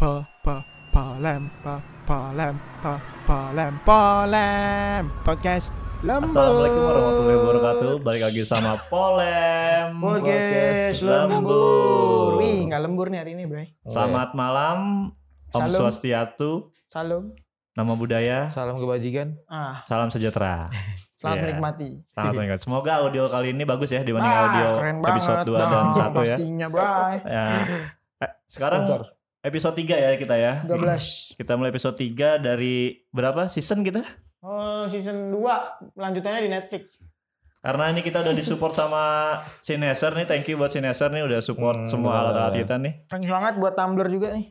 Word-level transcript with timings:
pa 0.00 0.24
pa 0.40 0.64
palem 0.88 1.44
pa 1.60 1.76
palem 2.08 2.56
pa 2.80 2.96
palem 3.28 3.72
palem 3.84 5.04
podcast 5.20 5.68
lembur. 6.00 6.32
Assalamualaikum 6.32 6.80
warahmatullahi 6.80 7.36
wabarakatuh. 7.36 7.92
Balik 8.00 8.22
lagi 8.24 8.42
sama 8.48 8.80
Polem. 8.88 10.00
Podcast 10.00 11.04
lembur. 11.04 12.40
Wih, 12.40 12.72
nggak 12.72 12.80
lembur 12.80 13.12
nih 13.12 13.20
hari 13.20 13.36
ini, 13.36 13.44
Bray. 13.44 13.76
Selamat 13.84 14.32
malam. 14.32 15.12
Om 15.52 15.60
Salam. 15.60 15.76
Swastiatu. 15.76 16.72
Salam. 16.88 17.36
Nama 17.76 17.92
budaya. 17.92 18.48
Salam 18.48 18.80
kebajikan. 18.80 19.36
Ah, 19.44 19.84
Salam 19.84 20.08
sejahtera. 20.08 20.72
selamat 21.20 21.36
Iya. 21.36 21.44
menikmati. 21.44 21.88
Selamat 22.08 22.32
menikmati. 22.32 22.62
Semoga 22.64 22.92
audio 23.04 23.28
kali 23.28 23.52
ini 23.52 23.68
bagus 23.68 23.92
ya 23.92 24.00
dibanding 24.00 24.32
Ah, 24.32 24.40
audio 24.48 24.66
episode 25.04 25.44
banget 25.44 25.52
2 25.52 25.60
dan 25.60 25.68
dong, 25.68 25.88
1 25.92 26.00
ya. 26.00 26.08
Pastinya, 26.32 26.66
Bray. 26.72 27.16
ya. 27.28 27.44
Eh, 28.24 28.30
Sekarang 28.48 28.88
Sponsor. 28.88 29.19
Episode 29.40 29.76
3 29.76 29.96
ya 29.96 30.10
kita 30.20 30.34
ya. 30.36 30.52
12. 30.68 31.36
Kita 31.40 31.56
mulai 31.56 31.72
episode 31.72 31.96
3 31.96 32.44
dari 32.44 33.00
berapa 33.08 33.48
season 33.48 33.80
kita? 33.80 34.04
Oh, 34.40 34.84
season 34.88 35.32
2 35.32 35.96
lanjutannya 35.96 36.48
di 36.48 36.50
Netflix. 36.52 37.00
Karena 37.60 37.92
ini 37.92 38.00
kita 38.00 38.24
udah 38.24 38.32
disupport 38.32 38.72
sama 38.72 39.02
Sineser 39.60 40.16
nih. 40.16 40.24
Thank 40.24 40.48
you 40.48 40.56
buat 40.56 40.72
Sineser 40.72 41.12
nih 41.12 41.28
udah 41.28 41.44
support 41.44 41.76
Hmm, 41.76 41.92
semua 41.92 42.24
alat-alat 42.24 42.56
kita 42.56 42.80
nih. 42.80 43.04
Thank 43.04 43.28
you 43.28 43.32
banget 43.36 43.60
buat 43.60 43.76
Tumblr 43.76 44.08
juga 44.08 44.32
nih. 44.32 44.48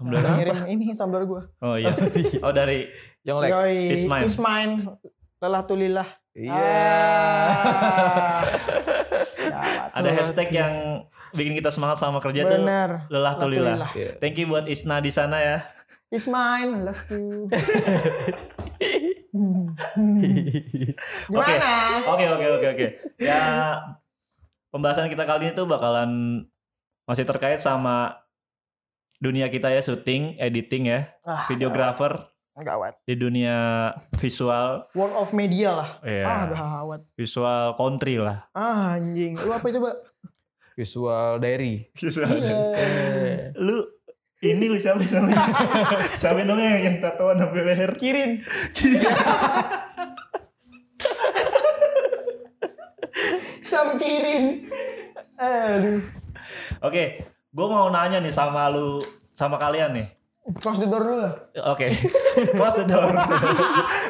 Alhamdulillah. 0.00 0.32
Ngirim 0.40 0.60
ini 0.72 0.84
Tumblr 0.96 1.22
gua. 1.28 1.42
Oh 1.60 1.76
iya. 1.76 1.92
Oh 2.44 2.52
dari 2.56 2.88
Yang 3.28 3.36
like. 3.44 3.52
Yoi, 3.52 3.76
Is 3.92 4.04
mine. 4.08 4.24
Is 4.24 4.36
mine. 4.40 4.72
Lelah 5.36 5.62
tulillah. 5.68 6.08
Iya. 6.32 6.52
Ah. 6.56 8.40
Gawat. 9.36 9.88
ada 10.00 10.10
hashtag 10.16 10.48
yang 10.52 10.72
bikin 11.32 11.54
kita 11.54 11.68
semangat 11.68 11.96
sama 11.96 12.18
kerja 12.18 12.44
tuh 12.44 12.60
Bener. 12.60 13.06
lelah 13.08 13.32
tuh 13.34 13.48
lillah. 13.48 13.74
Tulillah. 13.74 13.90
Iya. 13.94 14.10
Thank 14.18 14.36
you 14.36 14.44
buat 14.46 14.66
Isna 14.66 14.98
di 14.98 15.08
sana 15.08 15.38
ya. 15.38 15.56
Mine, 16.08 16.84
love 16.84 17.02
you. 17.10 17.48
Gimana? 21.26 21.70
Oke 22.08 22.24
oke 22.26 22.46
oke 22.52 22.66
oke. 22.72 22.86
Ya 23.18 23.40
pembahasan 24.70 25.08
kita 25.08 25.24
kali 25.24 25.48
ini 25.48 25.52
tuh 25.52 25.64
bakalan 25.64 26.42
masih 27.04 27.24
terkait 27.24 27.58
sama 27.58 28.16
dunia 29.16 29.48
kita 29.48 29.68
ya 29.68 29.80
syuting, 29.80 30.36
editing 30.36 30.86
ya, 30.86 31.00
Ah, 31.22 31.44
videographer 31.48 32.28
Gawat. 32.52 33.00
di 33.04 33.14
dunia 33.16 33.90
visual, 34.16 34.84
World 34.92 35.16
of 35.16 35.28
media 35.32 35.68
lah. 35.72 35.88
Iya. 36.02 36.24
Ah, 36.24 36.42
gawat. 36.46 37.00
visual 37.16 37.72
country 37.74 38.16
lah. 38.20 38.44
Ah, 38.52 38.96
anjing. 38.96 39.36
Lu 39.36 39.50
apa 39.50 39.66
coba? 39.68 39.90
Visual 40.76 41.40
diary. 41.40 41.88
Visual. 41.96 42.36
Iya. 42.36 42.56
Lu 43.56 43.80
ini 44.38 44.68
lu 44.68 44.76
siapa 44.76 45.00
namanya? 45.08 45.40
siapa 46.14 46.44
namanya 46.44 46.76
yang 46.78 47.00
tatoan 47.00 47.40
sampai 47.40 47.64
leher? 47.64 47.90
Kirin. 47.96 48.44
Sam 53.64 53.96
Kirin. 53.98 54.68
Aduh. 55.36 56.00
Oke, 56.80 57.24
gue 57.50 57.66
mau 57.66 57.88
nanya 57.90 58.20
nih 58.20 58.30
sama 58.30 58.68
lu, 58.70 59.00
sama 59.32 59.56
kalian 59.56 59.96
nih. 59.96 60.06
Close 60.62 60.78
the 60.78 60.86
door 60.86 61.02
dulu 61.02 61.18
lah. 61.26 61.34
Oke, 61.74 61.90
close 62.54 62.78
the 62.78 62.86
door. 62.86 63.10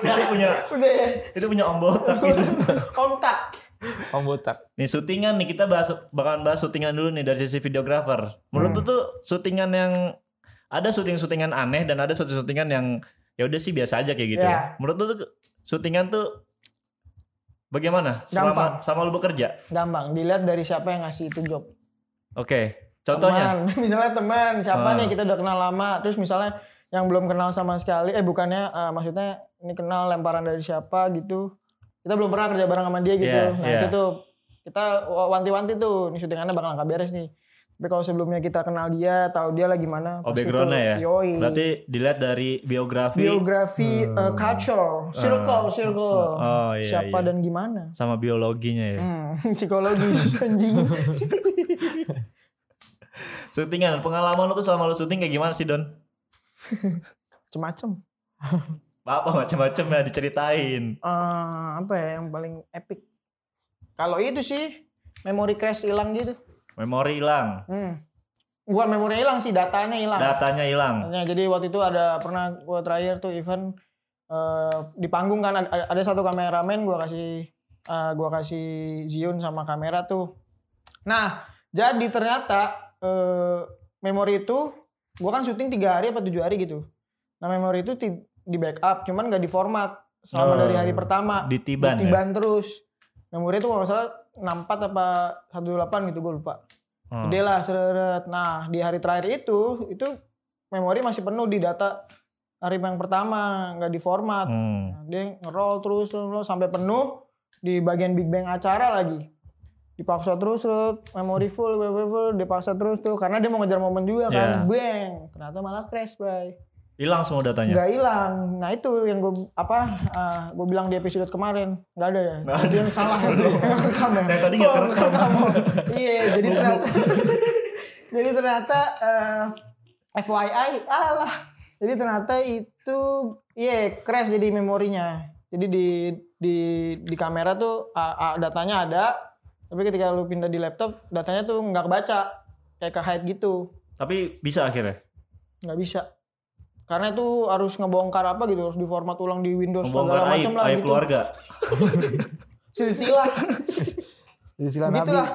itu 0.05 0.22
punya 0.28 0.48
Udah 0.69 0.91
ya. 0.92 1.09
itu 1.33 1.47
punya 1.48 1.64
om 1.64 1.81
botak 1.81 2.20
gitu. 2.20 2.44
Kontak. 2.92 3.56
Om 4.15 4.25
botak. 4.25 4.57
Nih 4.75 4.87
syutingan 4.87 5.37
nih 5.37 5.53
kita 5.53 5.65
bahas 5.67 5.93
bakalan 6.11 6.43
bahas 6.43 6.61
syutingan 6.61 6.93
dulu 6.93 7.13
nih 7.13 7.23
dari 7.23 7.45
sisi 7.45 7.59
videographer. 7.59 8.41
Menurut 8.51 8.73
lu 8.73 8.83
tuh 8.83 9.01
syutingan 9.23 9.71
yang 9.71 9.93
ada 10.67 10.89
syuting-syutingan 10.89 11.51
aneh 11.51 11.85
dan 11.85 12.01
ada 12.01 12.11
syuting-syutingan 12.11 12.69
yang 12.69 12.87
ya 13.37 13.45
udah 13.45 13.61
sih 13.61 13.71
biasa 13.71 14.01
aja 14.01 14.17
kayak 14.17 14.31
gitu. 14.35 14.43
Ya. 14.43 14.75
Menurut 14.81 14.97
tuh 14.97 15.09
syutingan 15.63 16.09
tuh 16.09 16.47
bagaimana 17.69 18.25
selama 18.27 18.81
sama 18.81 19.05
lu 19.05 19.12
bekerja? 19.12 19.61
Gampang. 19.69 20.12
Dilihat 20.12 20.43
dari 20.43 20.62
siapa 20.62 20.91
yang 20.91 21.05
ngasih 21.05 21.29
itu 21.29 21.41
job. 21.45 21.62
Oke, 22.34 22.77
contohnya. 23.03 23.56
Teman. 23.61 23.77
misalnya 23.84 24.11
teman 24.12 24.53
siapa 24.61 24.89
Ah. 24.89 24.97
nih 24.97 25.06
kita 25.09 25.23
udah 25.25 25.37
kenal 25.37 25.56
lama 25.59 25.89
terus 26.00 26.17
misalnya 26.17 26.61
yang 26.89 27.11
belum 27.11 27.27
kenal 27.27 27.50
sama 27.50 27.77
sekali 27.77 28.15
eh 28.15 28.23
bukannya 28.23 28.62
eh, 28.67 28.91
maksudnya 28.91 29.29
ini 29.59 29.75
kenal 29.75 30.06
lemparan 30.06 30.47
dari 30.47 30.62
siapa 30.62 31.11
gitu 31.12 31.56
kita 32.06 32.15
belum 32.15 32.31
pernah 32.31 32.49
kerja 32.49 32.65
bareng 32.65 32.87
sama 32.87 33.00
dia 33.00 33.15
gitu 33.17 33.34
Iya, 33.34 33.50
nah 33.53 33.67
iya. 33.67 33.78
itu 33.83 33.87
tuh 33.91 34.09
kita 34.62 34.84
wa- 35.05 35.28
wanti-wanti 35.28 35.75
tuh 35.75 35.97
ini 36.09 36.17
syutingannya 36.17 36.55
bakal 36.55 36.71
nggak 36.72 36.87
beres 36.87 37.11
nih 37.11 37.27
tapi 37.77 37.87
kalau 37.89 38.00
sebelumnya 38.00 38.39
kita 38.39 38.62
kenal 38.62 38.89
dia 38.89 39.28
tahu 39.28 39.53
dia 39.53 39.67
lagi 39.67 39.84
mana 39.84 40.22
Oh, 40.22 40.33
backgroundnya 40.33 40.97
ya? 40.97 40.97
yoi. 40.99 41.37
Berarti 41.37 41.67
dilihat 41.84 42.17
dari 42.17 42.62
biografi 42.62 43.21
biografi 43.21 43.91
eh, 44.03 44.33
culture 44.33 45.12
circle 45.12 45.69
circle 45.69 46.25
Oh, 46.33 46.72
iya, 46.72 46.89
siapa 46.89 47.21
iya. 47.21 47.27
dan 47.27 47.37
gimana 47.39 47.91
sama 47.91 48.15
biologinya 48.15 48.97
ya. 48.97 48.99
hmm, 48.99 49.28
psikologis 49.56 50.38
anjing 50.38 50.73
Syutingan, 53.50 54.00
pengalaman 54.00 54.47
lu 54.47 54.55
tuh 54.55 54.62
selama 54.62 54.87
lu 54.87 54.94
syuting 54.94 55.19
kayak 55.19 55.33
gimana 55.33 55.53
sih 55.53 55.65
Don? 55.65 55.81
macem-macem 57.47 57.91
Apa 59.06 59.31
macam-macam 59.31 59.84
ya 59.87 60.00
diceritain. 60.03 60.83
Eh, 60.99 61.69
apa 61.78 61.93
ya 61.94 62.19
yang 62.19 62.34
paling 62.34 62.59
epic? 62.75 63.06
Kalau 63.94 64.19
itu 64.19 64.43
sih 64.43 64.83
memori 65.22 65.55
crash 65.55 65.87
hilang 65.87 66.11
gitu. 66.12 66.34
Memori 66.77 67.17
hilang, 67.17 67.65
Hmm. 67.71 68.03
Bukan 68.67 68.91
memori 68.91 69.22
hilang 69.22 69.39
sih, 69.39 69.55
datanya 69.55 69.94
hilang. 69.94 70.19
datanya 70.19 70.67
hilang. 70.67 70.97
Jadi 71.22 71.47
waktu 71.47 71.71
itu 71.71 71.78
ada 71.78 72.19
pernah 72.19 72.50
gua 72.67 72.83
terakhir 72.83 73.22
tuh 73.22 73.31
event 73.31 73.78
eh, 74.27 74.78
di 74.99 75.06
panggung 75.06 75.38
kan 75.38 75.55
ada, 75.55 75.87
ada 75.87 76.03
satu 76.03 76.27
kameramen 76.27 76.83
gua 76.83 76.99
kasih 77.06 77.47
eh, 77.87 78.11
gua 78.19 78.28
kasih 78.34 79.06
Zion 79.06 79.38
sama 79.38 79.62
kamera 79.62 80.03
tuh. 80.05 80.34
Nah, 81.06 81.47
jadi 81.71 82.11
ternyata 82.11 82.91
eh, 82.99 83.71
memori 84.03 84.43
itu 84.43 84.75
gua 85.23 85.31
kan 85.38 85.47
syuting 85.47 85.71
tiga 85.71 86.03
hari 86.03 86.11
apa 86.11 86.19
tujuh 86.19 86.43
hari 86.43 86.59
gitu. 86.59 86.83
Nah 87.38 87.47
memori 87.47 87.87
itu 87.87 87.94
di 88.47 88.57
backup, 88.57 89.03
cuman 89.03 89.27
gak 89.27 89.43
di 89.43 89.51
format 89.51 90.07
selama 90.23 90.53
Oh. 90.55 90.59
dari 90.67 90.75
hari 90.79 90.93
pertama. 90.95 91.47
Ditiban 91.51 91.99
ya. 91.99 92.07
Tiban 92.07 92.31
terus. 92.31 92.87
Memori 93.31 93.59
itu 93.59 93.67
kalau 93.67 93.83
nggak 93.83 93.91
salah 93.91 94.09
64 94.39 94.87
apa 94.91 95.07
18 95.51 96.11
gitu 96.15 96.19
gue 96.23 96.33
lupa. 96.39 96.62
Hmm. 97.11 97.27
Gede 97.27 97.41
lah 97.43 97.59
seret. 97.62 98.25
Nah 98.31 98.71
di 98.71 98.79
hari 98.83 99.03
terakhir 99.03 99.47
itu 99.47 99.91
itu 99.91 100.06
memori 100.71 101.03
masih 101.03 101.23
penuh 101.23 101.47
di 101.47 101.62
data 101.62 102.06
hari 102.59 102.79
yang 102.83 102.99
pertama 102.99 103.75
nggak 103.79 103.93
di 103.93 104.01
format. 104.03 104.47
Hmm. 104.51 104.95
Nah, 104.95 105.03
dia 105.06 105.23
nge-roll 105.43 105.83
terus, 105.83 106.11
terus, 106.11 106.27
terus 106.27 106.47
sampai 106.47 106.71
penuh 106.71 107.23
di 107.62 107.79
bagian 107.83 108.15
Big 108.15 108.27
Bang 108.31 108.47
acara 108.47 108.95
lagi. 108.95 109.21
Dipaksa 109.97 110.37
terus, 110.37 110.61
terus 110.61 111.01
memori 111.17 111.49
full, 111.49 111.73
full, 111.79 112.09
full, 112.12 112.31
dipaksa 112.37 112.77
terus 112.77 113.01
tuh 113.01 113.17
karena 113.17 113.41
dia 113.41 113.49
mau 113.49 113.62
ngejar 113.62 113.81
momen 113.81 114.05
juga 114.05 114.29
kan. 114.29 114.67
Iya. 114.67 114.69
Bang, 114.69 115.11
ternyata 115.35 115.59
malah 115.62 115.85
crash, 115.89 116.19
bray 116.19 116.66
Hilang 116.97 117.23
semua 117.29 117.45
datanya. 117.45 117.77
nggak 117.77 117.91
hilang. 117.93 118.33
Nah 118.57 118.73
itu 118.73 118.89
yang 119.05 119.21
gue 119.21 119.53
apa 119.53 119.79
gue 120.57 120.67
bilang 120.67 120.89
di 120.89 120.97
episode 120.97 121.29
kemarin 121.29 121.77
nggak 121.93 122.09
ada 122.09 122.21
ya. 122.21 122.37
Nggak 122.41 122.59
Itu 122.65 122.75
yang 122.81 122.89
salah 122.89 123.21
ya. 123.21 123.29
Nggak 123.37 123.79
kerekam 123.84 124.11
ya. 124.17 124.25
Yang 124.25 124.41
tadi 124.41 124.55
nggak 124.57 124.75
kerekam. 124.75 125.31
Iya 125.93 126.23
jadi 126.41 126.49
ternyata 126.49 126.87
jadi 128.17 128.31
ternyata 128.33 128.79
eh, 128.97 129.45
FYI 130.17 130.73
alah. 130.89 131.35
Jadi 131.77 131.93
ternyata 131.93 132.35
itu 132.41 133.01
iya 133.53 133.93
crash 134.01 134.33
jadi 134.33 134.49
memorinya. 134.49 135.21
Jadi 135.53 135.67
di 135.69 135.87
di 136.37 136.56
di 136.97 137.15
kamera 137.15 137.53
tuh 137.55 137.93
ah, 137.93 138.17
ah, 138.17 138.35
datanya 138.41 138.89
ada, 138.89 139.05
tapi 139.69 139.85
ketika 139.85 140.17
lu 140.17 140.25
pindah 140.25 140.49
di 140.49 140.56
laptop 140.56 141.05
datanya 141.12 141.45
tuh 141.45 141.61
nggak 141.61 141.85
kebaca 141.85 142.21
kayak 142.77 142.93
ke 142.93 143.01
hide 143.01 143.25
gitu 143.29 143.69
Tapi 143.97 144.41
bisa 144.41 144.65
akhirnya. 144.65 145.01
nggak 145.56 145.79
bisa 145.81 146.16
karena 146.87 147.11
itu 147.11 147.27
harus 147.44 147.75
ngebongkar 147.75 148.25
apa 148.25 148.47
gitu 148.47 148.62
harus 148.62 148.79
diformat 148.79 149.19
ulang 149.19 149.43
di 149.43 149.53
Windows 149.53 149.87
Membongkar 149.87 150.17
segala 150.17 150.31
macam 150.33 150.53
lah 150.53 150.65
aib 150.65 150.73
gitu 150.73 150.85
keluarga. 150.85 151.21
silsilah 152.77 153.29
silang 154.67 154.93
gitulah 154.94 155.29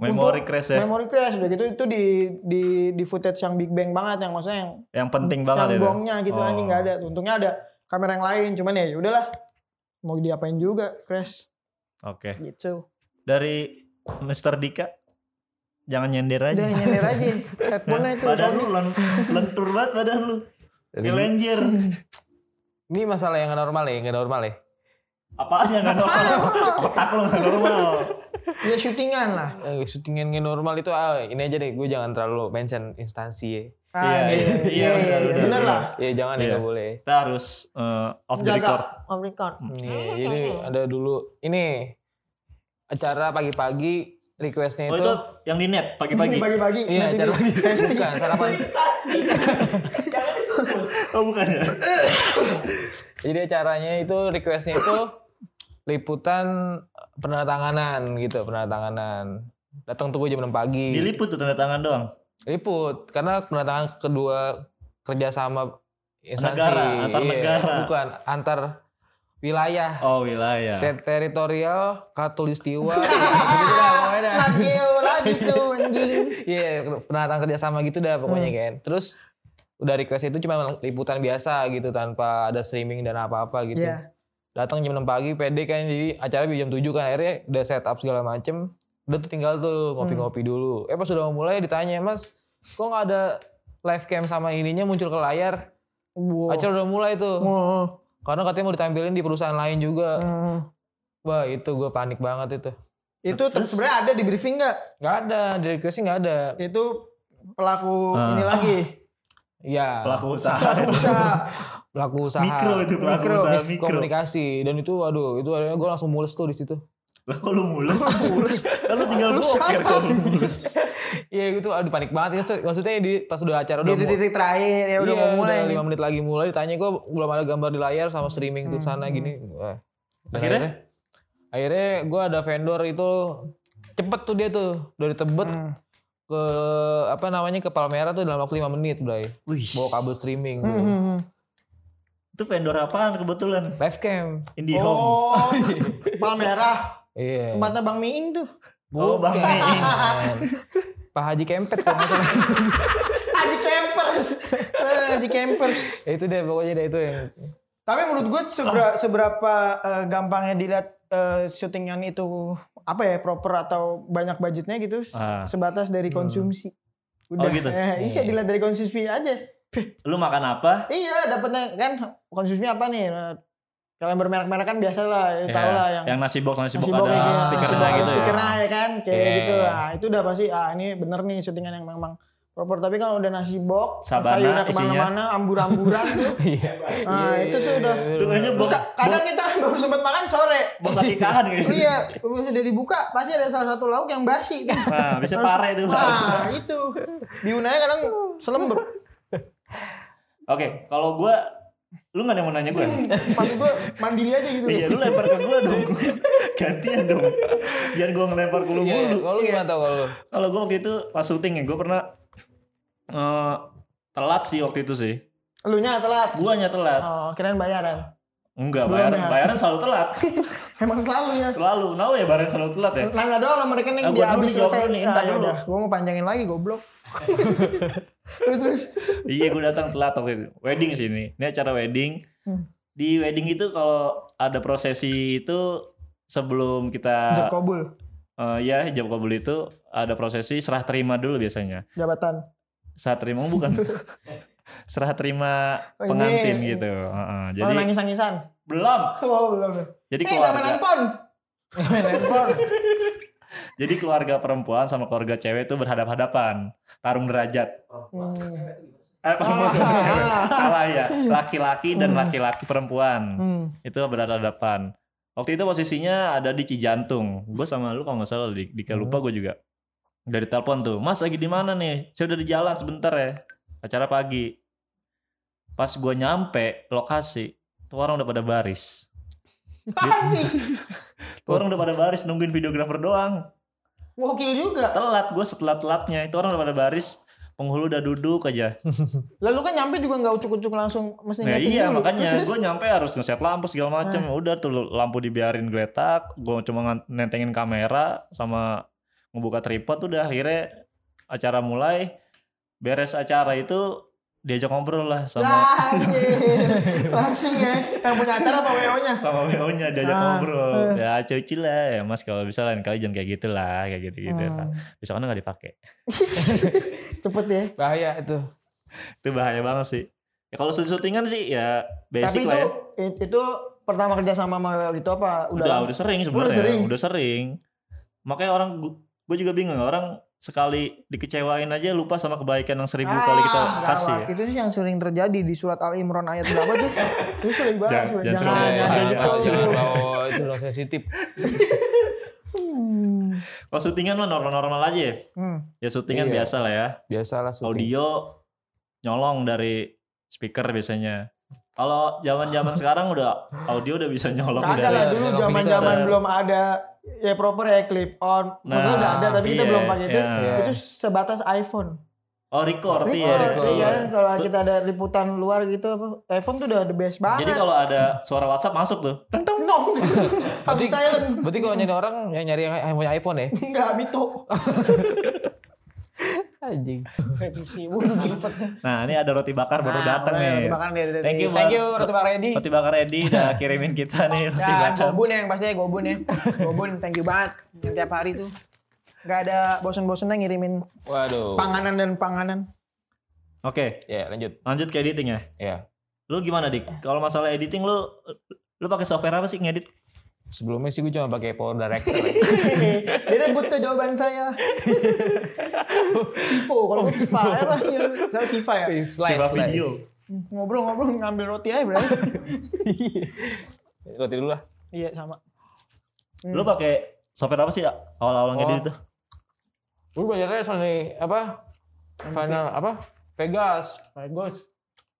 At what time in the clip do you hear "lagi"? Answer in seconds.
74.36-74.70, 75.00-75.32, 108.44-108.76, 126.00-126.20, 226.22-226.44, 271.20-271.36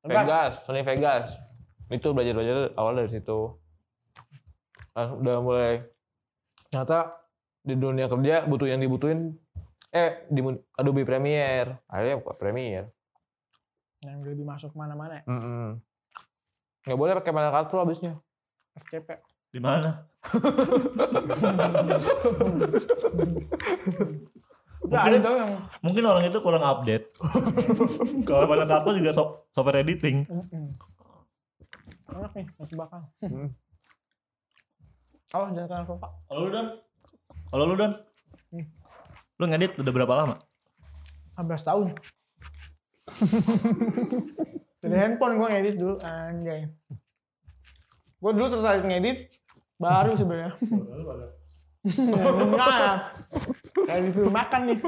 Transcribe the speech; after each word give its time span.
Vegas, 0.03 0.59
Sony 0.63 0.83
Vegas. 0.83 1.39
Itu 1.87 2.11
belajar-belajar 2.11 2.75
awal 2.75 2.99
dari 2.99 3.11
situ. 3.11 3.55
Ah, 4.91 5.15
udah 5.15 5.37
mulai 5.39 5.87
ternyata 6.71 7.15
di 7.63 7.75
dunia 7.77 8.11
kerja 8.11 8.47
butuh 8.47 8.67
yang 8.67 8.81
dibutuhin 8.83 9.39
eh 9.91 10.27
di 10.27 10.41
Adobe 10.75 11.03
Premiere. 11.07 11.83
Akhirnya 11.87 12.19
buka 12.19 12.35
Premiere. 12.35 12.91
Yang 14.01 14.19
lebih 14.35 14.47
masuk 14.47 14.73
mana-mana 14.75 15.21
ya. 15.21 15.25
Mm 15.29 15.79
Nggak 16.81 16.97
boleh 16.99 17.13
pakai 17.13 17.33
Final 17.37 17.53
Cut 17.53 17.67
Pro 17.69 17.85
abisnya. 17.85 18.15
FTP. 18.73 19.09
Di 19.51 19.61
mana? 19.61 20.07
Udah 24.81 25.01
ada 25.05 25.17
tuh 25.21 25.37
yang 25.37 25.53
Mungkin 25.85 26.03
orang 26.09 26.25
itu 26.25 26.39
kurang 26.41 26.65
update. 26.65 27.13
Kalau 28.29 28.47
Final 28.49 28.67
Cut 28.67 28.81
Pro 28.81 28.97
juga 28.97 29.13
so- 29.13 29.45
software 29.53 29.85
editing. 29.85 30.25
Enak 32.11 32.33
nih, 32.35 32.47
nasi 32.59 32.75
bakar. 32.75 33.07
Awas 35.31 35.55
jangan. 35.55 35.87
Kalau 36.27 36.41
lu 36.43 36.51
Dan? 36.51 36.67
Kalau 37.55 37.65
lu 37.71 37.75
Dan? 37.79 37.93
Hmm. 38.51 38.67
Lu 39.39 39.45
ngedit 39.47 39.79
udah 39.79 39.93
berapa 39.95 40.15
lama? 40.19 40.35
15 41.39 41.69
tahun. 41.71 41.87
Dari 44.83 44.97
handphone 44.97 45.39
gue 45.39 45.49
ngedit 45.55 45.77
dulu, 45.79 45.95
anjay. 46.03 46.67
Gue 48.21 48.33
dulu 48.35 48.47
tertarik 48.53 48.85
ngedit, 48.85 49.31
baru 49.79 50.19
sebenarnya. 50.19 50.53
Enggak. 52.45 53.15
Kayak 53.87 54.01
review 54.11 54.29
makan 54.29 54.61
nih. 54.69 54.79